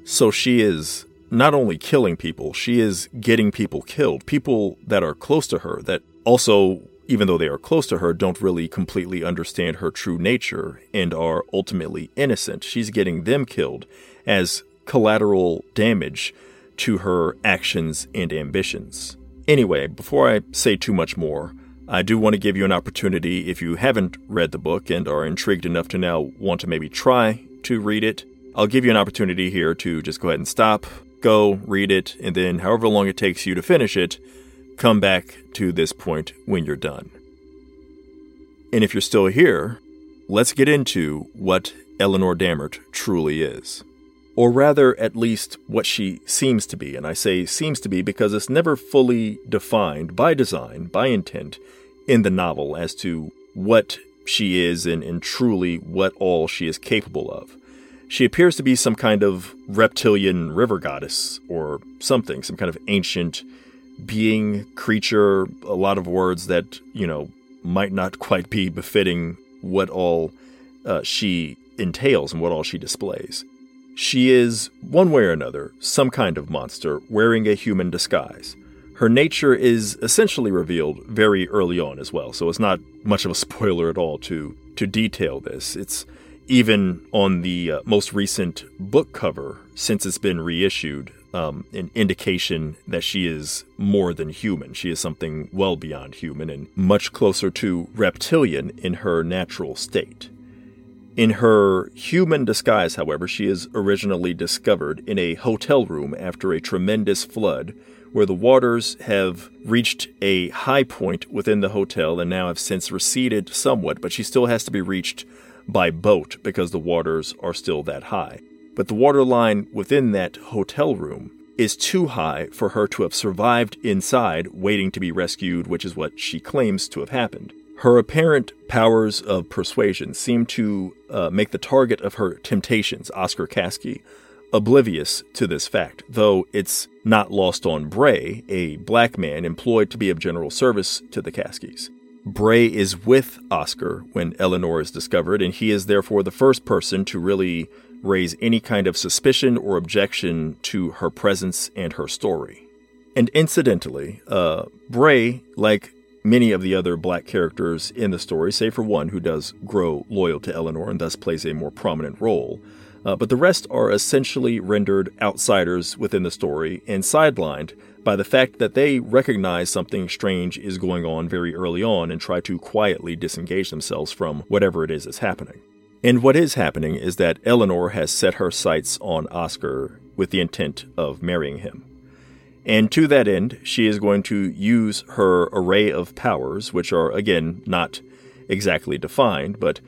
So 0.06 0.32
she 0.32 0.62
is 0.62 1.06
not 1.32 1.54
only 1.54 1.78
killing 1.78 2.16
people, 2.16 2.54
she 2.54 2.80
is 2.80 3.10
getting 3.20 3.52
people 3.52 3.82
killed. 3.82 4.26
People 4.26 4.78
that 4.86 5.04
are 5.04 5.16
close 5.16 5.48
to 5.48 5.60
her, 5.60 5.82
that 5.84 6.02
also, 6.24 6.82
even 7.08 7.28
though 7.28 7.38
they 7.38 7.48
are 7.48 7.58
close 7.58 7.88
to 7.88 7.98
her, 8.00 8.14
don't 8.14 8.42
really 8.42 8.68
completely 8.68 9.24
understand 9.24 9.78
her 9.78 9.92
true 9.92 10.18
nature 10.18 10.82
and 10.94 11.14
are 11.14 11.44
ultimately 11.54 12.10
innocent. 12.16 12.64
She's 12.64 12.90
getting 12.90 13.24
them 13.24 13.46
killed 13.46 13.86
as 14.26 14.64
collateral 14.86 15.64
damage 15.74 16.34
to 16.78 17.00
her 17.00 17.38
actions 17.44 18.08
and 18.14 18.32
ambitions. 18.32 19.18
Anyway, 19.48 19.88
before 19.88 20.30
I 20.30 20.42
say 20.52 20.76
too 20.76 20.94
much 20.94 21.16
more, 21.18 21.54
I 21.88 22.02
do 22.02 22.18
want 22.18 22.34
to 22.34 22.40
give 22.40 22.58
you 22.58 22.66
an 22.66 22.72
opportunity 22.72 23.50
if 23.50 23.62
you 23.62 23.76
haven't 23.76 24.18
read 24.28 24.52
the 24.52 24.58
book 24.58 24.90
and 24.90 25.08
are 25.08 25.26
intrigued 25.26 25.66
enough 25.66 25.88
to 25.90 26.00
now 26.00 26.32
want 26.40 26.62
to 26.62 26.68
maybe 26.68 26.90
try 26.90 27.44
to 27.64 27.80
read 27.80 28.04
it. 28.04 28.26
I'll 28.56 28.68
give 28.68 28.86
you 28.86 28.92
an 28.92 28.98
opportunity 28.98 29.52
here 29.52 29.76
to 29.76 30.02
just 30.02 30.20
go 30.20 30.30
ahead 30.30 30.40
and 30.40 30.48
stop, 30.48 30.86
go, 31.26 31.56
read 31.66 31.92
it, 31.92 32.16
and 32.22 32.36
then 32.36 32.60
however 32.60 32.88
long 32.88 33.08
it 33.08 33.18
takes 33.18 33.48
you 33.48 33.56
to 33.56 33.62
finish 33.64 33.98
it, 33.98 34.20
come 34.78 35.00
back 35.00 35.40
to 35.54 35.72
this 35.72 35.92
point 35.92 36.34
when 36.46 36.66
you're 36.66 36.76
done. 36.76 37.10
And 38.72 38.84
if 38.84 38.94
you're 38.94 39.02
still 39.02 39.26
here, 39.26 39.80
let's 40.30 40.54
get 40.54 40.70
into 40.70 41.28
what 41.34 41.74
Elinor 42.00 42.36
Dammert 42.36 42.78
truly 42.92 43.42
is. 43.42 43.84
Or 44.36 44.52
rather, 44.52 45.00
at 45.00 45.16
least 45.16 45.58
what 45.66 45.88
she 45.88 46.20
seems 46.28 46.68
to 46.68 46.78
be. 46.78 46.96
And 46.96 47.08
I 47.08 47.14
say 47.14 47.48
seems 47.48 47.80
to 47.80 47.90
be 47.90 48.04
because 48.04 48.32
it's 48.32 48.50
never 48.50 48.76
fully 48.76 49.40
defined 49.50 50.16
by 50.16 50.36
design, 50.36 50.86
by 50.86 51.08
intent, 51.08 51.58
in 52.08 52.22
the 52.22 52.30
novel 52.30 52.78
as 52.78 52.94
to 52.96 53.32
what 53.56 53.98
she 54.26 54.64
is 54.64 54.86
and, 54.86 55.02
and 55.02 55.24
truly 55.24 55.78
what 55.78 56.14
all 56.20 56.48
she 56.48 56.68
is 56.68 56.78
capable 56.78 57.32
of. 57.32 57.56
She 58.08 58.26
appears 58.26 58.56
to 58.58 58.64
be 58.64 58.76
some 58.76 58.96
kind 58.96 59.24
of 59.24 59.56
reptilian 59.68 60.54
river 60.54 60.80
goddess 60.80 61.40
or 61.48 61.82
something, 62.00 62.44
some 62.44 62.58
kind 62.58 62.70
of 62.70 62.78
ancient 62.88 63.44
being, 64.06 64.66
creature, 64.76 65.48
a 65.64 65.74
lot 65.74 65.98
of 65.98 66.08
words 66.08 66.48
that, 66.48 66.80
you 66.94 67.08
know, 67.08 67.30
might 67.64 67.92
not 67.92 68.20
quite 68.20 68.50
be 68.50 68.70
befitting 68.70 69.38
what 69.62 69.90
all 69.90 70.32
uh, 70.86 71.02
she 71.02 71.58
entails 71.78 72.32
and 72.32 72.42
what 72.42 72.52
all 72.52 72.64
she 72.64 72.78
displays. 72.78 73.44
She 73.96 74.30
is, 74.30 74.70
one 74.82 75.12
way 75.12 75.24
or 75.24 75.32
another, 75.32 75.72
some 75.80 76.10
kind 76.10 76.38
of 76.38 76.50
monster 76.50 77.02
wearing 77.10 77.48
a 77.48 77.54
human 77.54 77.90
disguise. 77.90 78.56
Her 78.96 79.10
nature 79.10 79.54
is 79.54 79.98
essentially 80.02 80.52
revealed 80.52 81.04
very 81.06 81.48
early 81.50 81.80
on 81.80 82.00
as 82.00 82.14
well, 82.14 82.34
so 82.34 82.50
it's 82.50 82.60
not 82.60 82.80
much 83.04 83.26
of 83.26 83.32
a 83.32 83.36
spoiler 83.46 83.90
at 83.90 83.98
all 83.98 84.18
to 84.20 84.56
to 84.76 84.86
detail 84.86 85.40
this. 85.40 85.78
It's 85.78 86.06
even 86.48 87.06
on 87.12 87.42
the 87.42 87.72
uh, 87.72 87.80
most 87.86 88.14
recent 88.14 88.66
book 88.80 89.14
cover, 89.14 89.60
since 89.74 90.06
it's 90.06 90.18
been 90.18 90.42
reissued, 90.42 91.12
um, 91.34 91.66
an 91.74 91.92
indication 91.96 92.78
that 92.88 93.04
she 93.04 93.28
is 93.28 93.66
more 93.78 94.14
than 94.14 94.30
human. 94.30 94.74
She 94.74 94.90
is 94.90 95.00
something 95.00 95.50
well 95.52 95.76
beyond 95.76 96.16
human 96.16 96.50
and 96.50 96.68
much 96.76 97.12
closer 97.12 97.52
to 97.52 97.90
reptilian 97.94 98.72
in 98.78 98.96
her 98.96 99.24
natural 99.24 99.76
state. 99.76 100.30
In 101.18 101.32
her 101.32 101.90
human 101.94 102.46
disguise, 102.46 102.96
however, 102.96 103.28
she 103.28 103.48
is 103.48 103.68
originally 103.74 104.34
discovered 104.34 105.02
in 105.08 105.18
a 105.18 105.36
hotel 105.36 105.86
room 105.86 106.16
after 106.18 106.52
a 106.52 106.62
tremendous 106.62 107.24
flood 107.24 107.74
where 108.12 108.26
the 108.26 108.34
waters 108.34 108.96
have 109.02 109.50
reached 109.66 110.08
a 110.22 110.50
high 110.50 110.84
point 110.84 111.30
within 111.32 111.60
the 111.60 111.70
hotel 111.70 112.20
and 112.20 112.30
now 112.30 112.48
have 112.48 112.60
since 112.60 112.92
receded 112.92 113.54
somewhat, 113.54 114.00
but 114.00 114.12
she 114.12 114.24
still 114.24 114.46
has 114.46 114.64
to 114.64 114.72
be 114.72 114.82
reached 114.82 115.26
by 115.68 115.92
boat 115.92 116.38
because 116.44 116.72
the 116.72 116.80
waters 116.80 117.34
are 117.42 117.54
still 117.54 117.84
that 117.84 118.06
high. 118.06 118.40
But 118.76 118.88
the 118.88 118.94
water 118.94 119.24
line 119.24 119.68
within 119.74 120.12
that 120.12 120.36
hotel 120.38 120.96
room 120.96 121.32
is 121.58 121.78
too 121.78 122.08
high 122.08 122.48
for 122.48 122.70
her 122.70 122.88
to 122.90 123.04
have 123.04 123.14
survived 123.14 123.78
inside, 123.84 124.48
waiting 124.48 124.92
to 124.92 125.00
be 125.00 125.12
rescued, 125.12 125.68
which 125.68 125.86
is 125.86 125.96
what 125.96 126.20
she 126.20 126.40
claims 126.40 126.90
to 126.90 127.00
have 127.00 127.10
happened. 127.10 127.54
Her 127.80 127.98
apparent 127.98 128.52
powers 128.68 129.22
of 129.22 129.50
persuasion 129.50 130.14
seem 130.14 130.46
to 130.48 130.96
uh, 131.10 131.30
make 131.30 131.52
the 131.52 131.58
target 131.58 132.02
of 132.02 132.16
her 132.16 132.36
temptations, 132.36 133.12
Oscar 133.12 133.48
Caskey, 133.48 134.02
oblivious 134.54 135.24
to 135.34 135.48
this 135.48 135.68
fact, 135.68 136.04
though 136.08 136.46
it's 136.54 136.88
not 137.04 137.32
lost 137.32 137.66
on 137.66 137.90
Bray, 137.90 138.44
a 138.48 138.78
black 138.78 139.18
man 139.18 139.44
employed 139.46 139.90
to 139.92 139.98
be 139.98 140.10
of 140.10 140.20
general 140.20 140.50
service 140.50 141.02
to 141.12 141.22
the 141.22 141.32
Caskeys. 141.32 141.90
Bray 142.26 142.66
is 142.66 143.06
with 143.06 143.38
Oscar 143.52 144.04
when 144.14 144.36
Elinor 144.40 144.82
is 144.82 144.90
discovered, 144.90 145.44
and 145.44 145.54
he 145.54 145.70
is 145.70 145.86
therefore 145.86 146.24
the 146.24 146.32
first 146.32 146.66
person 146.66 147.06
to 147.06 147.20
really 147.20 147.70
raise 148.02 148.36
any 148.42 148.60
kind 148.60 148.88
of 148.88 148.98
suspicion 148.98 149.58
or 149.58 149.78
objection 149.78 150.58
to 150.64 150.92
her 150.92 151.12
presence 151.12 151.70
and 151.76 151.94
her 151.94 152.08
story. 152.08 152.64
And 153.16 153.30
incidentally, 153.30 154.22
uh, 154.28 154.66
Bray, 154.90 155.44
like 155.56 155.94
many 156.24 156.52
of 156.52 156.64
the 156.64 156.74
other 156.74 156.98
black 156.98 157.28
characters 157.28 157.92
in 157.92 158.10
the 158.10 158.20
story, 158.20 158.52
save 158.52 158.74
for 158.74 158.84
one 158.84 159.10
who 159.10 159.20
does 159.20 159.54
grow 159.64 160.04
loyal 160.10 160.40
to 160.42 160.54
Elinor 160.54 160.90
and 160.90 161.00
thus 161.00 161.16
plays 161.16 161.46
a 161.46 161.54
more 161.54 161.72
prominent 161.72 162.20
role, 162.20 162.60
uh, 163.06 163.16
but 163.16 163.30
the 163.30 163.36
rest 163.36 163.68
are 163.70 163.92
essentially 163.92 164.60
rendered 164.60 165.14
outsiders 165.22 165.96
within 165.96 166.24
the 166.24 166.32
story 166.32 166.82
and 166.88 167.04
sidelined 167.04 167.74
by 168.06 168.16
the 168.16 168.24
fact 168.24 168.60
that 168.60 168.76
they 168.76 169.00
recognize 169.00 169.70
something 169.70 170.08
strange 170.08 170.58
is 170.60 170.78
going 170.78 171.04
on 171.04 171.28
very 171.28 171.54
early 171.54 171.84
on 171.84 172.12
and 172.12 172.22
try 172.22 172.40
to 172.40 172.60
quietly 172.60 173.16
disengage 173.18 173.72
themselves 173.72 174.14
from 174.14 174.44
whatever 174.48 174.86
it 174.86 174.92
is 174.92 175.04
that's 175.04 175.18
happening. 175.18 175.60
And 176.04 176.22
what 176.22 176.36
is 176.36 176.54
happening 176.54 176.96
is 176.96 177.16
that 177.16 177.40
Elinor 177.44 177.90
has 177.90 178.12
set 178.12 178.36
her 178.36 178.52
sights 178.52 179.00
on 179.02 179.28
Oscar 179.28 180.00
with 180.16 180.30
the 180.30 180.40
intent 180.40 180.86
of 180.96 181.24
marrying 181.24 181.58
him. 181.58 181.84
And 182.64 182.92
to 182.92 183.08
that 183.08 183.28
end, 183.28 183.60
she 183.64 183.88
is 183.88 184.00
going 184.00 184.22
to 184.24 184.52
use 184.52 185.04
her 185.10 185.46
array 185.52 185.92
of 185.92 186.16
powers, 186.16 186.72
which 186.72 186.94
are, 186.94 187.12
again, 187.12 187.64
not 187.66 188.02
exactly 188.48 189.00
defined, 189.00 189.60
but 189.60 189.80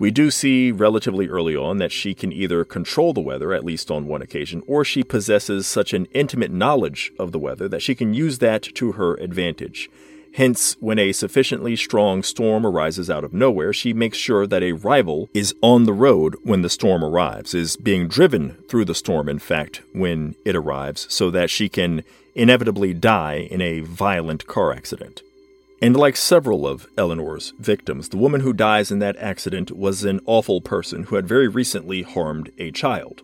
we 0.00 0.10
do 0.10 0.30
see 0.30 0.72
relatively 0.72 1.28
early 1.28 1.54
on 1.54 1.76
that 1.76 1.92
she 1.92 2.14
can 2.14 2.32
either 2.32 2.64
control 2.64 3.12
the 3.12 3.20
weather, 3.20 3.52
at 3.52 3.66
least 3.66 3.90
on 3.90 4.06
one 4.06 4.22
occasion, 4.22 4.62
or 4.66 4.82
she 4.82 5.04
possesses 5.04 5.66
such 5.66 5.92
an 5.92 6.06
intimate 6.12 6.50
knowledge 6.50 7.12
of 7.18 7.32
the 7.32 7.38
weather 7.38 7.68
that 7.68 7.82
she 7.82 7.94
can 7.94 8.14
use 8.14 8.38
that 8.38 8.62
to 8.62 8.92
her 8.92 9.14
advantage. 9.16 9.90
Hence, 10.34 10.74
when 10.80 10.98
a 10.98 11.12
sufficiently 11.12 11.76
strong 11.76 12.22
storm 12.22 12.64
arises 12.64 13.10
out 13.10 13.24
of 13.24 13.34
nowhere, 13.34 13.74
she 13.74 13.92
makes 13.92 14.16
sure 14.16 14.46
that 14.46 14.62
a 14.62 14.72
rival 14.72 15.28
is 15.34 15.54
on 15.60 15.84
the 15.84 15.92
road 15.92 16.34
when 16.44 16.62
the 16.62 16.70
storm 16.70 17.04
arrives, 17.04 17.52
is 17.52 17.76
being 17.76 18.08
driven 18.08 18.56
through 18.70 18.86
the 18.86 18.94
storm, 18.94 19.28
in 19.28 19.38
fact, 19.38 19.82
when 19.92 20.34
it 20.46 20.56
arrives, 20.56 21.06
so 21.10 21.30
that 21.30 21.50
she 21.50 21.68
can 21.68 22.04
inevitably 22.34 22.94
die 22.94 23.48
in 23.50 23.60
a 23.60 23.80
violent 23.80 24.46
car 24.46 24.72
accident. 24.72 25.22
And 25.82 25.96
like 25.96 26.16
several 26.16 26.66
of 26.66 26.86
Elinor's 26.98 27.54
victims, 27.58 28.10
the 28.10 28.18
woman 28.18 28.42
who 28.42 28.52
dies 28.52 28.90
in 28.90 28.98
that 28.98 29.16
accident 29.16 29.70
was 29.74 30.04
an 30.04 30.20
awful 30.26 30.60
person 30.60 31.04
who 31.04 31.16
had 31.16 31.26
very 31.26 31.48
recently 31.48 32.02
harmed 32.02 32.52
a 32.58 32.70
child. 32.70 33.22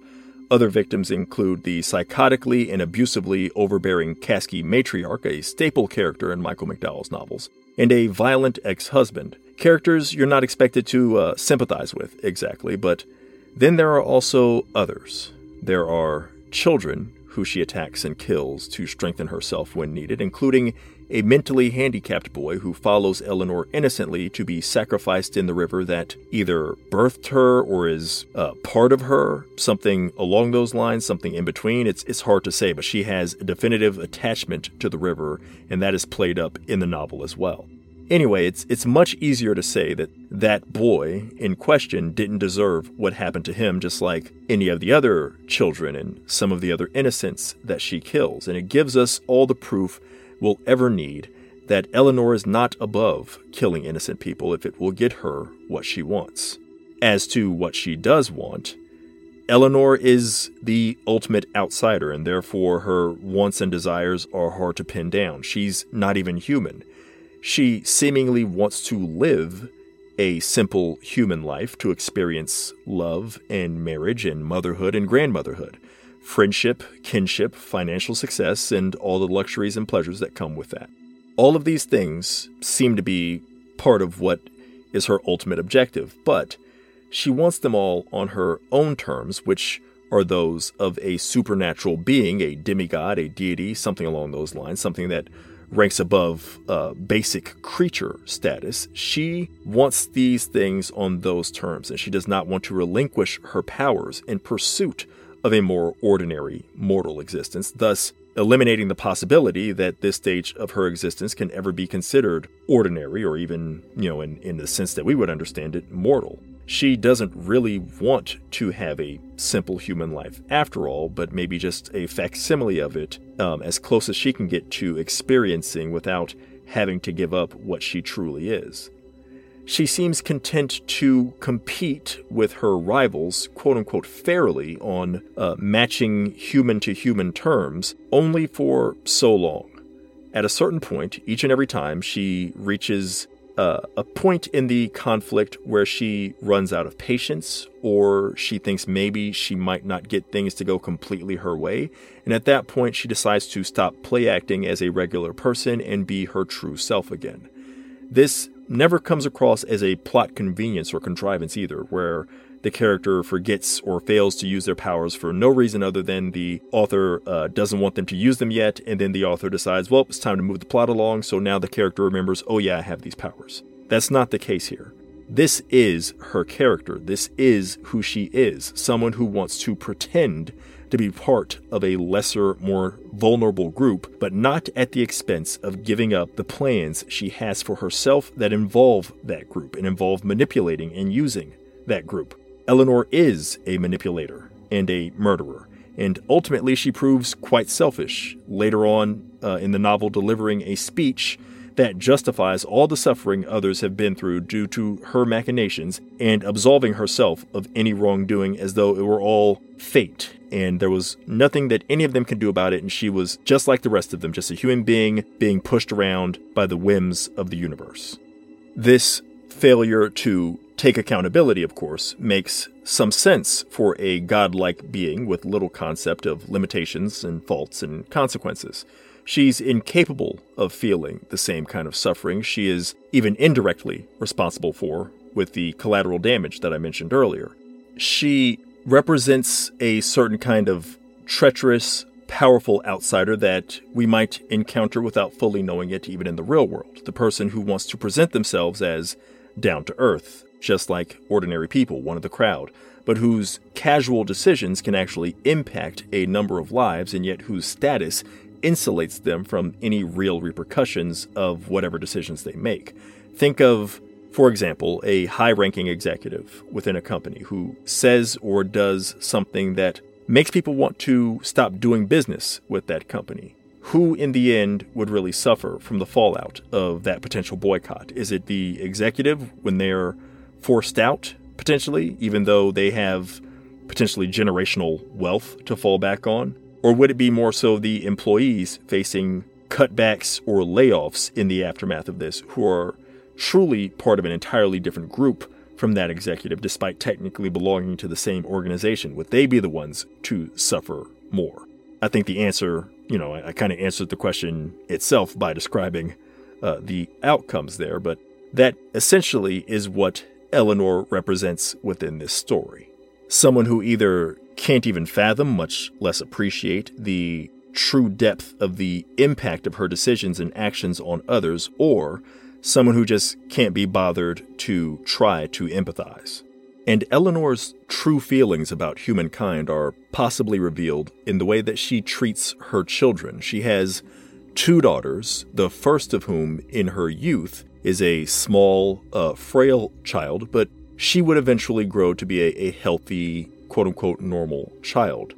Other 0.50 0.70
victims 0.70 1.10
include 1.10 1.64
the 1.64 1.80
psychotically 1.80 2.72
and 2.72 2.80
abusively 2.80 3.50
overbearing 3.50 4.14
Caskey 4.14 4.64
matriarch, 4.64 5.26
a 5.26 5.42
staple 5.42 5.86
character 5.86 6.32
in 6.32 6.40
Michael 6.40 6.68
McDowell's 6.68 7.10
novels, 7.10 7.50
and 7.76 7.92
a 7.92 8.06
violent 8.06 8.58
ex 8.64 8.88
husband. 8.88 9.36
Characters 9.58 10.14
you're 10.14 10.26
not 10.26 10.44
expected 10.44 10.86
to 10.86 11.18
uh, 11.18 11.36
sympathize 11.36 11.94
with 11.94 12.24
exactly, 12.24 12.76
but 12.76 13.04
then 13.54 13.76
there 13.76 13.92
are 13.92 14.02
also 14.02 14.64
others. 14.74 15.32
There 15.60 15.88
are 15.88 16.30
children 16.50 17.12
who 17.30 17.44
she 17.44 17.60
attacks 17.60 18.02
and 18.02 18.18
kills 18.18 18.66
to 18.68 18.86
strengthen 18.86 19.26
herself 19.26 19.76
when 19.76 19.92
needed, 19.92 20.22
including 20.22 20.72
a 21.10 21.22
mentally 21.22 21.70
handicapped 21.70 22.32
boy 22.32 22.58
who 22.58 22.74
follows 22.74 23.22
Elinor 23.22 23.68
innocently 23.72 24.28
to 24.30 24.44
be 24.44 24.60
sacrificed 24.60 25.36
in 25.36 25.46
the 25.46 25.54
river 25.54 25.84
that 25.84 26.16
either 26.30 26.74
birthed 26.90 27.28
her 27.28 27.60
or 27.60 27.88
is 27.88 28.26
uh, 28.34 28.52
part 28.62 28.92
of 28.92 29.02
her, 29.02 29.46
something 29.56 30.12
along 30.18 30.50
those 30.50 30.74
lines, 30.74 31.06
something 31.06 31.34
in 31.34 31.44
between. 31.44 31.86
It's, 31.86 32.02
it's 32.04 32.22
hard 32.22 32.44
to 32.44 32.52
say, 32.52 32.72
but 32.72 32.84
she 32.84 33.04
has 33.04 33.34
a 33.34 33.44
definitive 33.44 33.98
attachment 33.98 34.70
to 34.80 34.88
the 34.88 34.98
river, 34.98 35.40
and 35.70 35.80
that 35.82 35.94
is 35.94 36.04
played 36.04 36.38
up 36.38 36.58
in 36.66 36.80
the 36.80 36.86
novel 36.86 37.22
as 37.22 37.36
well. 37.36 37.66
Anyway, 38.08 38.46
it's 38.46 38.64
it's 38.68 38.86
much 38.86 39.14
easier 39.14 39.52
to 39.52 39.62
say 39.62 39.92
that 39.92 40.10
that 40.30 40.72
boy 40.72 41.28
in 41.38 41.56
question 41.56 42.12
didn't 42.12 42.38
deserve 42.38 42.88
what 42.96 43.14
happened 43.14 43.44
to 43.44 43.52
him 43.52 43.80
just 43.80 44.00
like 44.00 44.32
any 44.48 44.68
of 44.68 44.78
the 44.78 44.92
other 44.92 45.34
children 45.48 45.96
and 45.96 46.20
some 46.24 46.52
of 46.52 46.60
the 46.60 46.70
other 46.70 46.88
innocents 46.94 47.56
that 47.64 47.80
she 47.80 47.98
kills. 47.98 48.46
And 48.46 48.56
it 48.56 48.68
gives 48.68 48.96
us 48.96 49.20
all 49.26 49.44
the 49.44 49.56
proof 49.56 50.00
will 50.40 50.58
ever 50.66 50.90
need 50.90 51.30
that 51.68 51.88
Elinor 51.92 52.34
is 52.34 52.46
not 52.46 52.76
above 52.80 53.38
killing 53.52 53.84
innocent 53.84 54.20
people 54.20 54.54
if 54.54 54.64
it 54.64 54.80
will 54.80 54.92
get 54.92 55.14
her 55.14 55.48
what 55.68 55.84
she 55.84 56.02
wants. 56.02 56.58
As 57.02 57.26
to 57.28 57.50
what 57.50 57.74
she 57.74 57.96
does 57.96 58.30
want, 58.30 58.76
Elinor 59.48 59.94
is 59.96 60.50
the 60.62 60.98
ultimate 61.06 61.46
outsider, 61.54 62.10
and 62.10 62.26
therefore 62.26 62.80
her 62.80 63.12
wants 63.12 63.60
and 63.60 63.70
desires 63.70 64.26
are 64.32 64.50
hard 64.52 64.76
to 64.76 64.84
pin 64.84 65.10
down. 65.10 65.42
She's 65.42 65.84
not 65.92 66.16
even 66.16 66.36
human. 66.36 66.82
She 67.40 67.82
seemingly 67.82 68.42
wants 68.42 68.82
to 68.88 68.98
live 68.98 69.70
a 70.18 70.40
simple 70.40 70.96
human 70.96 71.42
life 71.42 71.76
to 71.78 71.90
experience 71.90 72.72
love 72.86 73.38
and 73.50 73.84
marriage 73.84 74.24
and 74.24 74.44
motherhood 74.44 74.94
and 74.94 75.06
grandmotherhood 75.06 75.78
friendship, 76.26 76.82
kinship, 77.04 77.54
financial 77.54 78.14
success, 78.14 78.72
and 78.72 78.96
all 78.96 79.20
the 79.20 79.32
luxuries 79.32 79.76
and 79.76 79.86
pleasures 79.86 80.18
that 80.18 80.34
come 80.34 80.56
with 80.56 80.70
that. 80.70 80.90
All 81.36 81.54
of 81.54 81.64
these 81.64 81.84
things 81.84 82.48
seem 82.60 82.96
to 82.96 83.02
be 83.02 83.42
part 83.78 84.02
of 84.02 84.20
what 84.20 84.40
is 84.92 85.06
her 85.06 85.20
ultimate 85.26 85.60
objective, 85.60 86.16
but 86.24 86.56
she 87.10 87.30
wants 87.30 87.60
them 87.60 87.76
all 87.76 88.06
on 88.12 88.28
her 88.28 88.60
own 88.72 88.96
terms, 88.96 89.46
which 89.46 89.80
are 90.10 90.24
those 90.24 90.70
of 90.80 90.98
a 91.00 91.16
supernatural 91.16 91.96
being, 91.96 92.40
a 92.40 92.56
demigod, 92.56 93.18
a 93.20 93.28
deity, 93.28 93.72
something 93.72 94.06
along 94.06 94.32
those 94.32 94.54
lines, 94.54 94.80
something 94.80 95.08
that 95.08 95.28
ranks 95.70 96.00
above 96.00 96.58
uh, 96.68 96.92
basic 96.94 97.62
creature 97.62 98.18
status. 98.24 98.88
She 98.92 99.48
wants 99.64 100.06
these 100.06 100.46
things 100.46 100.90
on 100.90 101.20
those 101.20 101.52
terms, 101.52 101.88
and 101.88 102.00
she 102.00 102.10
does 102.10 102.26
not 102.26 102.48
want 102.48 102.64
to 102.64 102.74
relinquish 102.74 103.40
her 103.44 103.62
powers 103.62 104.22
in 104.26 104.40
pursuit 104.40 105.06
of 105.44 105.52
a 105.52 105.60
more 105.60 105.94
ordinary 106.00 106.64
mortal 106.74 107.20
existence, 107.20 107.70
thus 107.70 108.12
eliminating 108.36 108.88
the 108.88 108.94
possibility 108.94 109.72
that 109.72 110.00
this 110.02 110.16
stage 110.16 110.54
of 110.56 110.72
her 110.72 110.86
existence 110.86 111.34
can 111.34 111.50
ever 111.52 111.72
be 111.72 111.86
considered 111.86 112.48
ordinary 112.68 113.24
or 113.24 113.36
even, 113.36 113.82
you 113.96 114.08
know, 114.08 114.20
in, 114.20 114.36
in 114.38 114.58
the 114.58 114.66
sense 114.66 114.92
that 114.94 115.04
we 115.04 115.14
would 115.14 115.30
understand 115.30 115.74
it, 115.74 115.90
mortal. 115.90 116.38
She 116.66 116.96
doesn't 116.96 117.32
really 117.34 117.78
want 117.78 118.36
to 118.52 118.70
have 118.70 119.00
a 119.00 119.20
simple 119.36 119.78
human 119.78 120.12
life 120.12 120.40
after 120.50 120.88
all, 120.88 121.08
but 121.08 121.32
maybe 121.32 121.58
just 121.58 121.90
a 121.94 122.08
facsimile 122.08 122.80
of 122.80 122.96
it 122.96 123.18
um, 123.38 123.62
as 123.62 123.78
close 123.78 124.08
as 124.08 124.16
she 124.16 124.32
can 124.32 124.48
get 124.48 124.70
to 124.72 124.98
experiencing 124.98 125.92
without 125.92 126.34
having 126.66 126.98
to 127.00 127.12
give 127.12 127.32
up 127.32 127.54
what 127.54 127.82
she 127.82 128.02
truly 128.02 128.50
is. 128.50 128.90
She 129.66 129.84
seems 129.84 130.22
content 130.22 130.80
to 130.86 131.34
compete 131.40 132.24
with 132.30 132.54
her 132.54 132.78
rivals, 132.78 133.48
quote 133.56 133.76
unquote, 133.76 134.06
fairly 134.06 134.78
on 134.78 135.24
uh, 135.36 135.56
matching 135.58 136.30
human 136.32 136.78
to 136.80 136.94
human 136.94 137.32
terms, 137.32 137.96
only 138.12 138.46
for 138.46 138.96
so 139.04 139.34
long. 139.34 139.68
At 140.32 140.44
a 140.44 140.48
certain 140.48 140.78
point, 140.78 141.18
each 141.26 141.42
and 141.42 141.50
every 141.50 141.66
time, 141.66 142.00
she 142.00 142.52
reaches 142.54 143.26
uh, 143.58 143.80
a 143.96 144.04
point 144.04 144.46
in 144.48 144.68
the 144.68 144.88
conflict 144.88 145.56
where 145.64 145.86
she 145.86 146.34
runs 146.40 146.72
out 146.72 146.86
of 146.86 146.96
patience 146.96 147.66
or 147.82 148.36
she 148.36 148.58
thinks 148.58 148.86
maybe 148.86 149.32
she 149.32 149.56
might 149.56 149.84
not 149.84 150.08
get 150.08 150.30
things 150.30 150.54
to 150.54 150.64
go 150.64 150.78
completely 150.78 151.36
her 151.36 151.56
way. 151.56 151.90
And 152.24 152.32
at 152.32 152.44
that 152.44 152.68
point, 152.68 152.94
she 152.94 153.08
decides 153.08 153.48
to 153.48 153.64
stop 153.64 153.94
play 154.04 154.28
acting 154.28 154.64
as 154.64 154.80
a 154.80 154.90
regular 154.90 155.32
person 155.32 155.80
and 155.80 156.06
be 156.06 156.26
her 156.26 156.44
true 156.44 156.76
self 156.76 157.10
again. 157.10 157.48
This 158.08 158.48
never 158.68 158.98
comes 158.98 159.26
across 159.26 159.64
as 159.64 159.82
a 159.82 159.96
plot 159.96 160.34
convenience 160.34 160.92
or 160.92 161.00
contrivance 161.00 161.56
either, 161.56 161.82
where 161.90 162.26
the 162.62 162.70
character 162.70 163.22
forgets 163.22 163.80
or 163.80 164.00
fails 164.00 164.34
to 164.36 164.46
use 164.48 164.64
their 164.64 164.74
powers 164.74 165.14
for 165.14 165.32
no 165.32 165.48
reason 165.48 165.82
other 165.82 166.02
than 166.02 166.32
the 166.32 166.60
author 166.72 167.22
uh, 167.26 167.46
doesn't 167.48 167.78
want 167.78 167.94
them 167.94 168.06
to 168.06 168.16
use 168.16 168.38
them 168.38 168.50
yet, 168.50 168.80
and 168.86 169.00
then 169.00 169.12
the 169.12 169.24
author 169.24 169.48
decides, 169.48 169.90
well, 169.90 170.06
it's 170.08 170.18
time 170.18 170.36
to 170.36 170.42
move 170.42 170.60
the 170.60 170.66
plot 170.66 170.88
along, 170.88 171.22
so 171.22 171.38
now 171.38 171.58
the 171.58 171.68
character 171.68 172.02
remembers, 172.02 172.42
oh 172.46 172.58
yeah, 172.58 172.78
I 172.78 172.82
have 172.82 173.02
these 173.02 173.14
powers. 173.14 173.62
That's 173.88 174.10
not 174.10 174.30
the 174.30 174.38
case 174.38 174.66
here. 174.66 174.92
This 175.28 175.62
is 175.70 176.14
her 176.20 176.44
character. 176.44 176.98
This 176.98 177.30
is 177.36 177.78
who 177.84 178.02
she 178.02 178.30
is. 178.32 178.72
Someone 178.74 179.14
who 179.14 179.24
wants 179.24 179.58
to 179.58 179.74
pretend 179.74 180.52
to 180.90 180.98
be 180.98 181.10
part 181.10 181.58
of 181.70 181.82
a 181.82 181.96
lesser, 181.96 182.54
more 182.54 182.98
vulnerable 183.12 183.70
group, 183.70 184.18
but 184.20 184.32
not 184.32 184.68
at 184.76 184.92
the 184.92 185.02
expense 185.02 185.56
of 185.58 185.84
giving 185.84 186.14
up 186.14 186.36
the 186.36 186.44
plans 186.44 187.04
she 187.08 187.28
has 187.28 187.62
for 187.62 187.76
herself 187.76 188.30
that 188.36 188.52
involve 188.52 189.12
that 189.22 189.48
group 189.48 189.76
and 189.76 189.86
involve 189.86 190.24
manipulating 190.24 190.92
and 190.92 191.12
using 191.12 191.52
that 191.86 192.06
group. 192.06 192.38
Eleanor 192.68 193.06
is 193.10 193.58
a 193.66 193.78
manipulator 193.78 194.50
and 194.70 194.90
a 194.90 195.10
murderer, 195.16 195.68
and 195.96 196.18
ultimately 196.28 196.74
she 196.74 196.90
proves 196.90 197.34
quite 197.34 197.68
selfish, 197.68 198.36
later 198.48 198.86
on 198.86 199.30
uh, 199.42 199.56
in 199.56 199.70
the 199.70 199.78
novel, 199.78 200.10
delivering 200.10 200.62
a 200.62 200.74
speech 200.74 201.38
that 201.76 201.98
justifies 201.98 202.64
all 202.64 202.86
the 202.86 202.96
suffering 202.96 203.46
others 203.46 203.80
have 203.80 203.96
been 203.96 204.14
through 204.14 204.40
due 204.40 204.66
to 204.66 204.96
her 205.06 205.24
machinations 205.24 206.00
and 206.18 206.42
absolving 206.42 206.94
herself 206.94 207.44
of 207.54 207.68
any 207.74 207.92
wrongdoing 207.92 208.58
as 208.58 208.74
though 208.74 208.96
it 208.96 209.02
were 209.02 209.20
all 209.20 209.60
fate 209.78 210.36
and 210.50 210.80
there 210.80 210.90
was 210.90 211.16
nothing 211.26 211.68
that 211.68 211.84
any 211.88 212.04
of 212.04 212.12
them 212.12 212.24
could 212.24 212.38
do 212.38 212.48
about 212.48 212.72
it, 212.72 212.82
and 212.82 212.90
she 212.90 213.10
was 213.10 213.38
just 213.44 213.66
like 213.66 213.82
the 213.82 213.90
rest 213.90 214.14
of 214.14 214.20
them, 214.20 214.32
just 214.32 214.50
a 214.50 214.54
human 214.54 214.82
being 214.82 215.24
being 215.38 215.60
pushed 215.60 215.92
around 215.92 216.38
by 216.54 216.66
the 216.66 216.76
whims 216.76 217.28
of 217.36 217.50
the 217.50 217.56
universe. 217.56 218.18
This 218.74 219.22
failure 219.48 220.08
to 220.08 220.60
take 220.76 220.98
accountability, 220.98 221.62
of 221.62 221.74
course, 221.74 222.14
makes 222.18 222.68
some 222.84 223.10
sense 223.10 223.64
for 223.70 223.96
a 223.98 224.20
godlike 224.20 224.92
being 224.92 225.26
with 225.26 225.44
little 225.44 225.70
concept 225.70 226.26
of 226.26 226.48
limitations 226.48 227.24
and 227.24 227.44
faults 227.44 227.82
and 227.82 228.08
consequences. 228.10 228.84
She's 229.26 229.60
incapable 229.60 230.38
of 230.56 230.72
feeling 230.72 231.26
the 231.30 231.36
same 231.36 231.66
kind 231.66 231.88
of 231.88 231.96
suffering 231.96 232.42
she 232.42 232.68
is 232.68 232.94
even 233.10 233.34
indirectly 233.36 234.06
responsible 234.20 234.72
for 234.72 235.10
with 235.34 235.52
the 235.52 235.72
collateral 235.74 236.20
damage 236.20 236.60
that 236.60 236.72
I 236.72 236.78
mentioned 236.78 237.12
earlier. 237.12 237.50
She 237.98 238.60
represents 238.86 239.72
a 239.80 240.00
certain 240.00 240.38
kind 240.38 240.68
of 240.68 240.96
treacherous, 241.26 242.06
powerful 242.28 242.80
outsider 242.86 243.36
that 243.38 243.80
we 243.92 244.06
might 244.06 244.40
encounter 244.48 245.02
without 245.02 245.34
fully 245.34 245.62
knowing 245.62 245.90
it, 245.90 246.08
even 246.08 246.28
in 246.28 246.36
the 246.36 246.44
real 246.44 246.66
world. 246.68 247.04
The 247.04 247.12
person 247.12 247.48
who 247.48 247.60
wants 247.60 247.86
to 247.86 247.96
present 247.96 248.30
themselves 248.30 248.80
as 248.80 249.16
down 249.58 249.82
to 249.84 249.94
earth, 249.98 250.44
just 250.60 250.88
like 250.88 251.18
ordinary 251.28 251.66
people, 251.66 252.00
one 252.00 252.16
of 252.16 252.22
the 252.22 252.28
crowd, 252.28 252.70
but 253.04 253.16
whose 253.18 253.60
casual 253.74 254.24
decisions 254.24 254.82
can 254.82 254.94
actually 254.94 255.36
impact 255.44 256.04
a 256.12 256.26
number 256.26 256.58
of 256.58 256.72
lives, 256.72 257.12
and 257.14 257.24
yet 257.24 257.42
whose 257.42 257.64
status 257.64 258.22
insulates 258.66 259.22
them 259.22 259.44
from 259.44 259.74
any 259.80 260.02
real 260.02 260.40
repercussions 260.40 261.28
of 261.36 261.68
whatever 261.68 261.98
decisions 261.98 262.42
they 262.42 262.52
make. 262.52 262.96
Think 263.34 263.60
of 263.60 264.00
for 264.36 264.50
example, 264.50 265.02
a 265.02 265.24
high 265.24 265.52
ranking 265.52 265.86
executive 265.86 266.62
within 266.70 266.94
a 266.94 267.00
company 267.00 267.40
who 267.44 267.74
says 267.86 268.36
or 268.42 268.64
does 268.64 269.16
something 269.18 269.76
that 269.76 270.02
makes 270.28 270.50
people 270.50 270.74
want 270.74 270.98
to 270.98 271.40
stop 271.42 271.78
doing 271.78 272.04
business 272.04 272.60
with 272.68 272.86
that 272.86 273.08
company. 273.08 273.54
Who, 273.80 274.14
in 274.14 274.32
the 274.32 274.54
end, 274.54 274.84
would 274.92 275.08
really 275.08 275.32
suffer 275.32 275.78
from 275.78 276.00
the 276.00 276.04
fallout 276.04 276.60
of 276.70 277.04
that 277.04 277.22
potential 277.22 277.56
boycott? 277.56 278.12
Is 278.12 278.30
it 278.30 278.44
the 278.44 278.82
executive 278.82 279.52
when 279.64 279.78
they're 279.78 280.14
forced 280.60 280.98
out, 280.98 281.34
potentially, 281.56 282.18
even 282.20 282.44
though 282.44 282.70
they 282.70 282.90
have 282.90 283.40
potentially 283.88 284.28
generational 284.28 285.02
wealth 285.12 285.64
to 285.64 285.76
fall 285.76 285.98
back 285.98 286.26
on? 286.26 286.54
Or 286.86 286.92
would 286.92 287.10
it 287.10 287.18
be 287.18 287.30
more 287.30 287.52
so 287.52 287.80
the 287.80 288.06
employees 288.06 288.78
facing 288.86 289.42
cutbacks 289.68 290.40
or 290.46 290.60
layoffs 290.60 291.36
in 291.36 291.48
the 291.48 291.64
aftermath 291.64 292.08
of 292.08 292.20
this 292.20 292.44
who 292.50 292.64
are 292.64 292.94
truly 293.36 293.88
part 293.88 294.20
of 294.20 294.24
an 294.24 294.30
entirely 294.30 294.78
different 294.78 295.10
group 295.10 295.52
from 295.76 295.94
that 295.94 296.10
executive, 296.10 296.60
despite 296.60 297.00
technically 297.00 297.48
belonging 297.48 297.96
to 297.96 298.06
the 298.06 298.14
same 298.14 298.46
organization? 298.46 299.16
Would 299.16 299.32
they 299.32 299.46
be 299.46 299.58
the 299.58 299.68
ones 299.68 300.06
to 300.22 300.56
suffer 300.56 301.08
more? 301.32 301.66
I 302.00 302.06
think 302.06 302.26
the 302.26 302.44
answer, 302.44 302.88
you 303.08 303.18
know, 303.18 303.34
I, 303.34 303.48
I 303.48 303.52
kind 303.52 303.72
of 303.72 303.80
answered 303.80 304.10
the 304.10 304.14
question 304.14 304.72
itself 304.88 305.36
by 305.36 305.54
describing 305.54 306.14
uh, 306.62 306.76
the 306.80 307.08
outcomes 307.24 307.78
there, 307.78 307.98
but 307.98 308.20
that 308.52 308.76
essentially 308.94 309.64
is 309.66 309.88
what 309.88 310.24
Elinor 310.52 311.02
represents 311.10 311.74
within 311.82 312.18
this 312.18 312.32
story. 312.32 312.90
Someone 313.26 313.64
who 313.64 313.82
either 313.82 314.38
can't 314.56 314.86
even 314.86 315.06
fathom, 315.06 315.56
much 315.56 315.92
less 316.00 316.20
appreciate, 316.20 316.92
the 316.96 317.50
true 317.72 318.08
depth 318.08 318.54
of 318.60 318.76
the 318.76 319.06
impact 319.18 319.66
of 319.66 319.74
her 319.74 319.86
decisions 319.86 320.40
and 320.40 320.56
actions 320.56 320.98
on 320.98 321.22
others, 321.28 321.70
or 321.78 322.22
someone 322.60 322.94
who 322.94 323.04
just 323.04 323.36
can't 323.48 323.74
be 323.74 323.84
bothered 323.84 324.42
to 324.58 324.98
try 325.04 325.46
to 325.46 325.66
empathize. 325.66 326.42
And 326.86 327.04
Elinor's 327.10 327.74
true 327.88 328.20
feelings 328.20 328.70
about 328.70 329.00
humankind 329.00 329.68
are 329.68 329.94
possibly 330.12 330.58
revealed 330.58 331.10
in 331.26 331.38
the 331.38 331.44
way 331.44 331.60
that 331.60 331.78
she 331.78 332.00
treats 332.00 332.54
her 332.68 332.84
children. 332.84 333.40
She 333.40 333.62
has 333.62 334.02
two 334.54 334.80
daughters, 334.80 335.46
the 335.52 335.68
first 335.68 336.14
of 336.14 336.24
whom, 336.24 336.60
in 336.68 336.88
her 336.88 337.08
youth, 337.08 337.64
is 337.82 338.00
a 338.00 338.24
small, 338.24 339.02
uh, 339.12 339.34
frail 339.34 339.92
child, 340.02 340.50
but 340.50 340.68
she 340.96 341.20
would 341.20 341.36
eventually 341.36 341.84
grow 341.84 342.14
to 342.14 342.24
be 342.24 342.40
a, 342.40 342.68
a 342.68 342.70
healthy, 342.70 343.48
quote 343.76 343.88
unquote, 343.88 344.20
normal 344.20 344.72
child. 344.82 345.34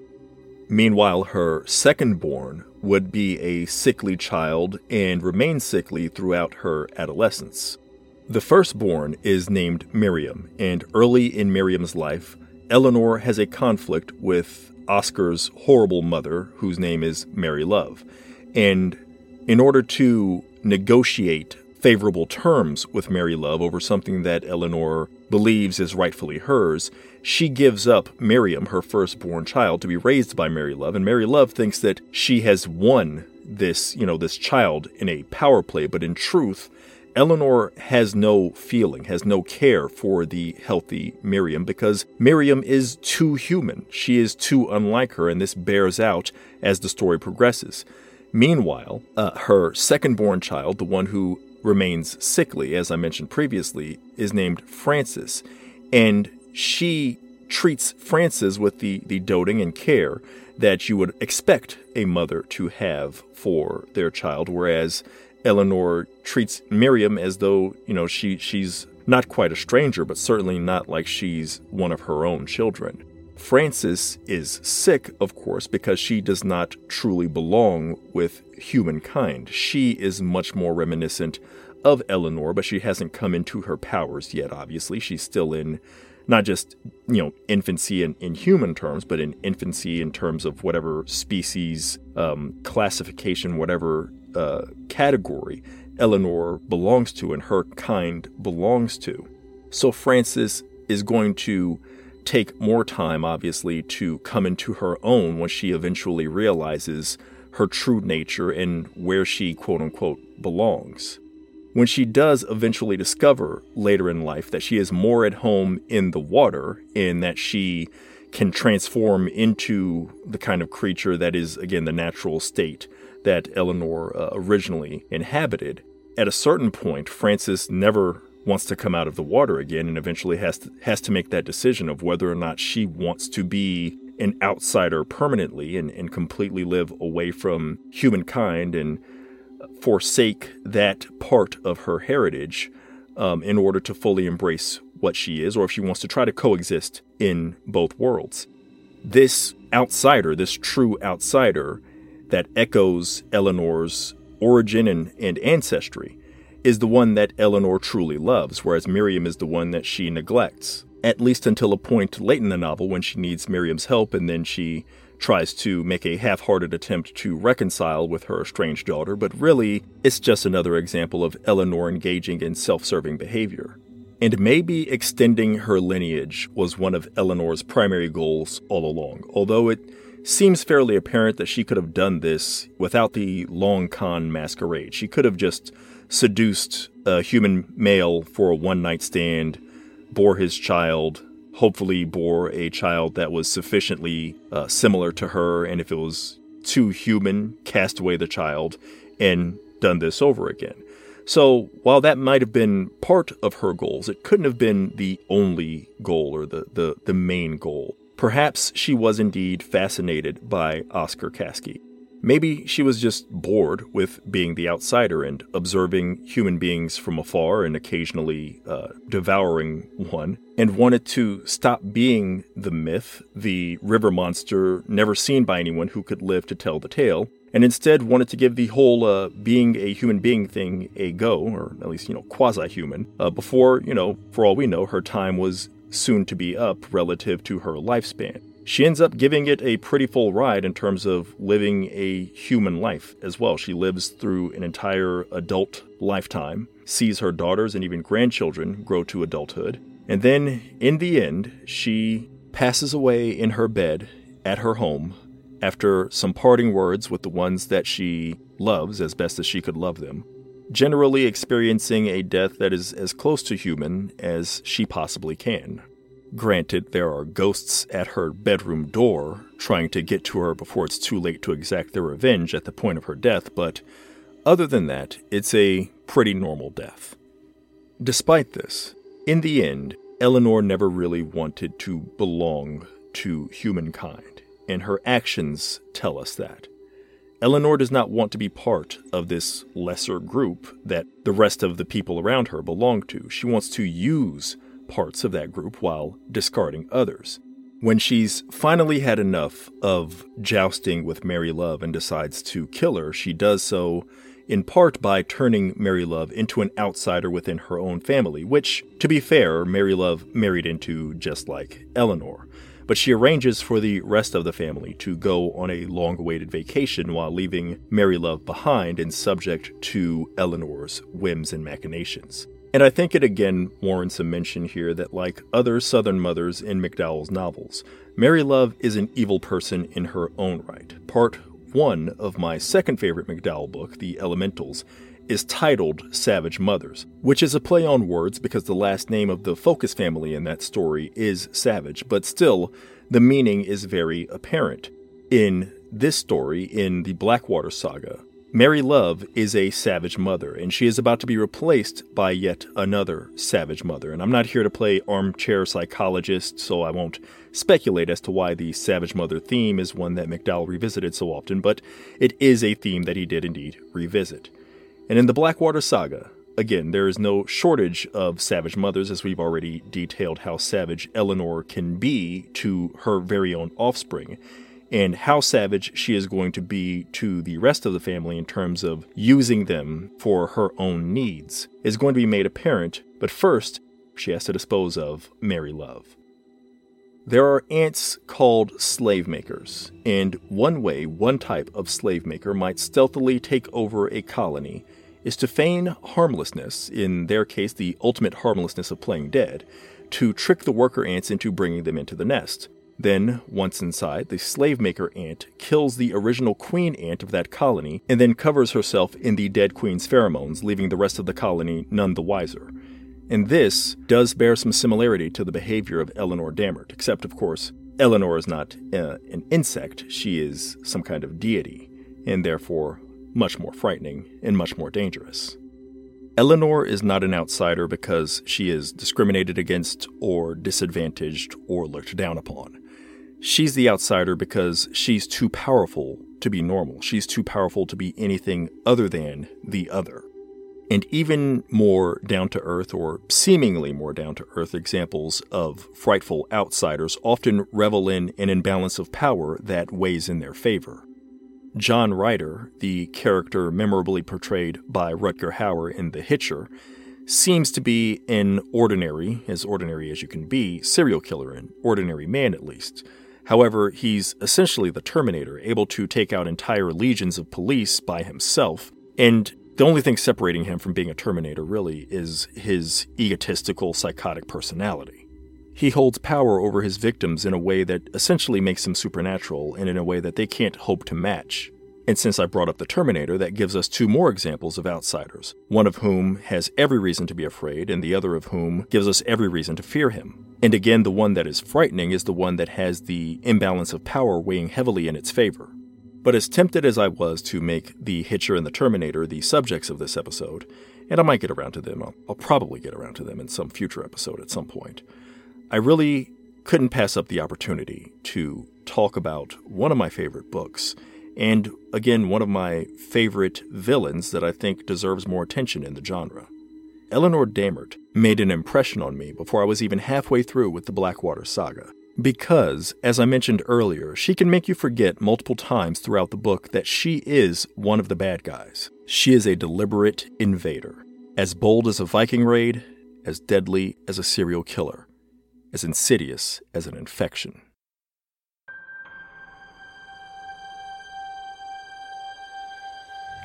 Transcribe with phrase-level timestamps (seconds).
[0.68, 7.78] Meanwhile, her second born would be a sickly child and remain sickly throughout her adolescence.
[8.28, 12.36] The firstborn is named Miriam, and early in Miriam's life,
[12.70, 18.04] Elinor has a conflict with Oscar's horrible mother, whose name is Mary Love.
[18.54, 18.96] And
[19.48, 25.96] in order to negotiate favorable terms with Mary Love over something that Elinor believes is
[25.96, 30.94] rightfully hers, she gives up Miriam, her firstborn child, to be raised by Mary Love,
[30.94, 35.22] and Mary Love thinks that she has won this, you know, this child in a
[35.24, 36.70] power play, but in truth,
[37.16, 43.34] Elinor has no feeling, has no care for the healthy Miriam because Miriam is too
[43.34, 43.86] human.
[43.90, 46.30] She is too unlike her, and this bears out
[46.62, 47.84] as the story progresses.
[48.32, 53.98] Meanwhile, uh, her second born child, the one who remains sickly, as I mentioned previously,
[54.16, 55.42] is named Frances,
[55.92, 57.16] and she
[57.48, 60.20] treats Frances with the, the doting and care
[60.58, 65.04] that you would expect a mother to have for their child, whereas
[65.44, 70.58] Elinor treats Miriam as though, you know, she she's not quite a stranger, but certainly
[70.58, 73.04] not like she's one of her own children.
[73.36, 79.48] Frances is sick, of course, because she does not truly belong with humankind.
[79.48, 81.38] She is much more reminiscent
[81.84, 84.98] of Elinor, but she hasn't come into her powers yet, obviously.
[84.98, 85.78] She's still in
[86.28, 86.76] not just,
[87.08, 91.98] you know, infancy in, in human terms, but in infancy in terms of whatever species,
[92.16, 95.62] um, classification, whatever uh, category
[95.98, 99.26] Elinor belongs to and her kind belongs to.
[99.70, 101.80] So Frances is going to
[102.24, 107.16] take more time, obviously, to come into her own when she eventually realizes
[107.52, 111.18] her true nature and where she, quote unquote, belongs.
[111.78, 116.10] When she does eventually discover later in life that she is more at home in
[116.10, 117.86] the water in that she
[118.32, 122.88] can transform into the kind of creature that is, again, the natural state
[123.22, 125.84] that Elinor uh, originally inhabited,
[126.16, 129.96] at a certain point, Frances never wants to come out of the water again and
[129.96, 133.44] eventually has to, has to make that decision of whether or not she wants to
[133.44, 138.98] be an outsider permanently and, and completely live away from humankind and
[139.80, 142.70] forsake that part of her heritage
[143.16, 146.24] um, in order to fully embrace what she is, or if she wants to try
[146.24, 148.46] to coexist in both worlds.
[149.04, 151.80] This outsider, this true outsider
[152.28, 156.18] that echoes Elinor's origin and, and ancestry,
[156.64, 160.84] is the one that Elinor truly loves, whereas Miriam is the one that she neglects,
[161.02, 164.28] at least until a point late in the novel when she needs Miriam's help and
[164.28, 164.84] then she
[165.18, 169.82] tries to make a half hearted attempt to reconcile with her estranged daughter, but really,
[170.04, 173.78] it's just another example of Elinor engaging in self serving behavior.
[174.20, 179.78] And maybe extending her lineage was one of Elinor's primary goals all along, although it
[180.26, 184.92] seems fairly apparent that she could have done this without the long con masquerade.
[184.92, 185.72] She could have just
[186.08, 189.60] seduced a human male for a one night stand,
[190.10, 191.22] bore his child,
[191.58, 196.38] hopefully bore a child that was sufficiently uh, similar to her, and if it was
[196.62, 198.76] too human, cast away the child
[199.18, 200.74] and done this over again.
[201.24, 205.20] So, while that might have been part of her goals, it couldn't have been the
[205.28, 207.96] only goal or the, the, the main goal.
[208.16, 211.80] Perhaps she was indeed fascinated by Oscar Caskey.
[212.20, 217.64] Maybe she was just bored with being the outsider and observing human beings from afar
[217.64, 224.82] and occasionally uh, devouring one, and wanted to stop being the myth, the river monster
[224.88, 228.36] never seen by anyone who could live to tell the tale, and instead wanted to
[228.36, 232.14] give the whole uh, being a human being thing a go, or at least, you
[232.14, 236.24] know, quasi human, uh, before, you know, for all we know, her time was soon
[236.26, 238.42] to be up relative to her lifespan.
[238.68, 242.82] She ends up giving it a pretty full ride in terms of living a human
[242.82, 243.56] life as well.
[243.56, 249.22] She lives through an entire adult lifetime, sees her daughters and even grandchildren grow to
[249.22, 254.06] adulthood, and then in the end, she passes away in her bed
[254.44, 255.14] at her home
[255.62, 259.78] after some parting words with the ones that she loves as best as she could
[259.78, 260.24] love them,
[260.70, 265.80] generally experiencing a death that is as close to human as she possibly can.
[266.36, 270.98] Granted, there are ghosts at her bedroom door trying to get to her before it's
[270.98, 273.80] too late to exact their revenge at the point of her death, but
[274.44, 277.16] other than that, it's a pretty normal death.
[278.02, 278.94] Despite this,
[279.26, 286.18] in the end, Elinor never really wanted to belong to humankind, and her actions tell
[286.18, 286.68] us that.
[287.40, 291.76] Elinor does not want to be part of this lesser group that the rest of
[291.76, 293.28] the people around her belong to.
[293.30, 294.56] She wants to use
[294.88, 297.38] parts of that group while discarding others.
[297.80, 303.12] When she's finally had enough of jousting with Mary Love and decides to kill her,
[303.12, 304.04] she does so
[304.48, 309.06] in part by turning Mary Love into an outsider within her own family, which, to
[309.06, 312.48] be fair, Mary Love married into just like Elinor.
[312.86, 316.50] But she arranges for the rest of the family to go on a long awaited
[316.50, 322.46] vacation while leaving Mary Love behind and subject to Elinor's whims and machinations.
[322.74, 326.82] And I think it again warrants a mention here that, like other Southern mothers in
[326.82, 327.82] McDowell's novels,
[328.16, 330.94] Mary Love is an evil person in her own right.
[331.06, 331.38] Part
[331.72, 334.84] one of my second favorite McDowell book, The Elementals,
[335.28, 339.44] is titled Savage Mothers, which is a play on words because the last name of
[339.44, 342.72] the Focus family in that story is Savage, but still,
[343.10, 344.90] the meaning is very apparent.
[345.30, 350.86] In this story, in the Blackwater saga, Mary Love is a savage mother, and she
[350.86, 354.10] is about to be replaced by yet another savage mother.
[354.10, 357.18] And I'm not here to play armchair psychologist, so I won't
[357.52, 361.60] speculate as to why the savage mother theme is one that McDowell revisited so often,
[361.60, 361.82] but
[362.18, 364.48] it is a theme that he did indeed revisit.
[365.10, 369.38] And in the Blackwater saga, again, there is no shortage of savage mothers, as we've
[369.38, 374.38] already detailed how savage Elinor can be to her very own offspring
[374.90, 378.44] and how savage she is going to be to the rest of the family in
[378.44, 383.30] terms of using them for her own needs is going to be made apparent, but
[383.30, 383.80] first,
[384.16, 386.16] she has to dispose of Mary Love.
[387.26, 392.78] There are ants called slave makers, and one way one type of slave maker might
[392.78, 394.84] stealthily take over a colony
[395.24, 399.66] is to feign harmlessness, in their case, the ultimate harmlessness of playing dead,
[400.08, 402.68] to trick the worker ants into bringing them into the nest.
[403.00, 408.02] Then, once inside, the slave maker ant kills the original queen ant of that colony
[408.08, 411.86] and then covers herself in the dead queen's pheromones, leaving the rest of the colony
[411.90, 412.72] none the wiser.
[413.30, 417.72] And this does bear some similarity to the behavior of Elinor Dammert, except, of course,
[418.00, 421.90] Elinor is not uh, an insect, she is some kind of deity,
[422.26, 423.00] and therefore
[423.34, 425.56] much more frightening and much more dangerous.
[426.36, 432.38] Elinor is not an outsider because she is discriminated against or disadvantaged or looked down
[432.38, 432.77] upon.
[433.40, 437.00] She's the outsider because she's too powerful to be normal.
[437.00, 440.24] She's too powerful to be anything other than the other.
[440.90, 446.48] And even more down to earth, or seemingly more down to earth, examples of frightful
[446.50, 451.04] outsiders often revel in an imbalance of power that weighs in their favor.
[451.76, 456.70] John Ryder, the character memorably portrayed by Rutger Hauer in The Hitcher,
[457.26, 462.26] seems to be an ordinary, as ordinary as you can be, serial killer, an ordinary
[462.26, 463.06] man at least.
[463.48, 468.92] However, he's essentially the Terminator, able to take out entire legions of police by himself,
[469.16, 474.48] and the only thing separating him from being a Terminator really is his egotistical, psychotic
[474.48, 475.26] personality.
[475.72, 479.88] He holds power over his victims in a way that essentially makes him supernatural and
[479.88, 481.70] in a way that they can't hope to match.
[482.06, 485.54] And since I brought up the Terminator, that gives us two more examples of outsiders,
[485.68, 489.08] one of whom has every reason to be afraid, and the other of whom gives
[489.08, 490.47] us every reason to fear him.
[490.62, 494.04] And again, the one that is frightening is the one that has the imbalance of
[494.04, 495.68] power weighing heavily in its favor.
[496.22, 499.88] But as tempted as I was to make the Hitcher and the Terminator the subjects
[499.88, 500.66] of this episode,
[501.08, 503.48] and I might get around to them, I'll, I'll probably get around to them in
[503.48, 505.02] some future episode at some point,
[505.70, 506.30] I really
[506.64, 510.96] couldn't pass up the opportunity to talk about one of my favorite books,
[511.36, 516.04] and again, one of my favorite villains that I think deserves more attention in the
[516.04, 516.48] genre.
[517.10, 520.92] Elinor Dammert made an impression on me before I was even halfway through with the
[520.92, 521.92] Blackwater saga.
[522.20, 526.72] Because, as I mentioned earlier, she can make you forget multiple times throughout the book
[526.72, 528.90] that she is one of the bad guys.
[529.06, 531.04] She is a deliberate invader,
[531.36, 532.82] as bold as a Viking raid,
[533.24, 535.06] as deadly as a serial killer,
[535.72, 537.62] as insidious as an infection.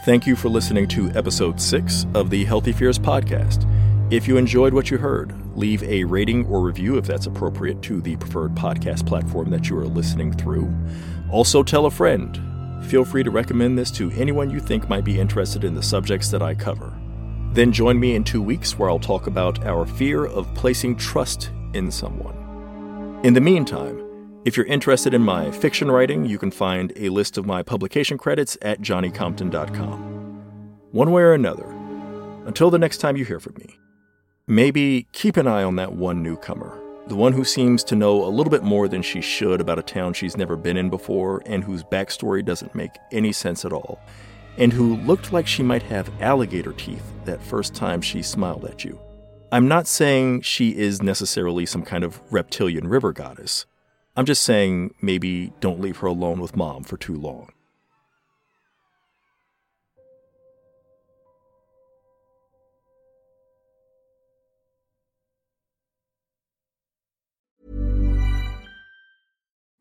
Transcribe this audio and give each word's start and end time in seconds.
Thank 0.04 0.28
you 0.28 0.36
for 0.36 0.50
listening 0.50 0.88
to 0.90 1.12
episode 1.12 1.62
6 1.62 2.08
of 2.14 2.30
the 2.30 2.44
Healthy 2.44 2.74
Fears 2.74 3.00
podcast. 3.00 3.70
If 4.14 4.28
you 4.28 4.38
enjoyed 4.38 4.76
what 4.76 4.92
you 4.92 5.00
heard, 5.00 5.34
leave 5.58 5.82
a 5.82 6.04
rating 6.04 6.46
or 6.46 6.62
review 6.62 7.00
if 7.00 7.08
that's 7.08 7.26
appropriate 7.26 7.82
to 7.82 8.00
the 8.00 8.16
preferred 8.18 8.54
podcast 8.54 9.08
platform 9.08 9.50
that 9.50 9.72
you 9.72 9.80
are 9.80 9.88
listening 9.88 10.32
through. 10.32 10.72
Also, 11.32 11.64
tell 11.64 11.88
a 11.88 11.92
friend. 11.92 12.40
Feel 12.86 13.06
free 13.06 13.24
to 13.24 13.32
recommend 13.32 13.76
this 13.76 13.90
to 13.90 14.12
anyone 14.12 14.52
you 14.52 14.60
think 14.60 14.88
might 14.88 15.04
be 15.04 15.20
interested 15.20 15.64
in 15.64 15.74
the 15.74 15.82
subjects 15.82 16.30
that 16.30 16.44
I 16.44 16.54
cover. 16.54 16.94
Then 17.54 17.72
join 17.72 18.00
me 18.00 18.14
in 18.14 18.24
two 18.24 18.44
weeks 18.44 18.78
where 18.78 18.88
I'll 18.88 19.00
talk 19.00 19.26
about 19.26 19.66
our 19.66 19.84
fear 19.84 20.26
of 20.26 20.54
placing 20.54 20.98
trust 20.98 21.50
in 21.74 21.90
someone. 21.90 23.20
In 23.24 23.34
the 23.34 23.42
meantime, 23.42 24.00
if 24.46 24.56
you're 24.56 24.68
interested 24.68 25.16
in 25.16 25.24
my 25.24 25.50
fiction 25.50 25.90
writing, 25.90 26.24
you 26.24 26.38
can 26.38 26.52
find 26.52 26.94
a 26.98 27.10
list 27.10 27.40
of 27.40 27.48
my 27.48 27.64
publication 27.64 28.20
credits 28.20 28.60
at 28.62 28.80
johnnycompton.com. 28.80 29.98
One 30.92 31.12
way 31.12 31.24
or 31.24 31.34
another, 31.34 31.66
until 32.46 32.70
the 32.70 32.78
next 32.78 32.98
time 32.98 33.18
you 33.18 33.26
hear 33.26 33.40
from 33.40 33.56
me, 33.56 33.80
maybe 34.48 35.08
keep 35.14 35.38
an 35.38 35.48
eye 35.48 35.64
on 35.64 35.78
that 35.78 35.94
one 35.94 36.22
newcomer, 36.22 36.78
the 37.08 37.16
one 37.16 37.34
who 37.34 37.46
seems 37.46 37.84
to 37.86 37.96
know 37.96 38.26
a 38.26 38.28
little 38.28 38.52
bit 38.52 38.64
more 38.64 38.88
than 38.88 39.02
she 39.02 39.22
should 39.22 39.62
about 39.62 39.80
a 39.80 39.84
town 39.84 40.14
she's 40.14 40.36
never 40.36 40.58
been 40.58 40.78
in 40.78 40.90
before 40.90 41.42
and 41.46 41.64
whose 41.64 41.84
backstory 41.84 42.44
doesn't 42.44 42.76
make 42.76 42.92
any 43.12 43.32
sense 43.32 43.64
at 43.64 43.72
all, 43.72 44.00
and 44.58 44.74
who 44.74 44.98
looked 44.98 45.32
like 45.32 45.48
she 45.48 45.64
might 45.64 45.84
have 45.84 46.12
alligator 46.22 46.74
teeth 46.74 47.14
that 47.26 47.42
first 47.42 47.74
time 47.74 48.02
she 48.02 48.22
smiled 48.22 48.66
at 48.66 48.84
you. 48.84 49.00
I'm 49.52 49.68
not 49.68 49.88
saying 49.88 50.42
she 50.42 50.76
is 50.76 51.02
necessarily 51.02 51.66
some 51.66 51.84
kind 51.84 52.04
of 52.04 52.20
reptilian 52.32 52.88
river 52.88 53.14
goddess. 53.14 53.66
I'm 54.16 54.26
just 54.26 54.44
saying 54.44 54.94
maybe 55.02 55.54
don't 55.60 55.80
leave 55.80 55.98
her 55.98 56.08
alone 56.08 56.40
with 56.40 56.56
mom 56.56 56.84
for 56.84 56.98
too 56.98 57.16
long. 57.16 57.52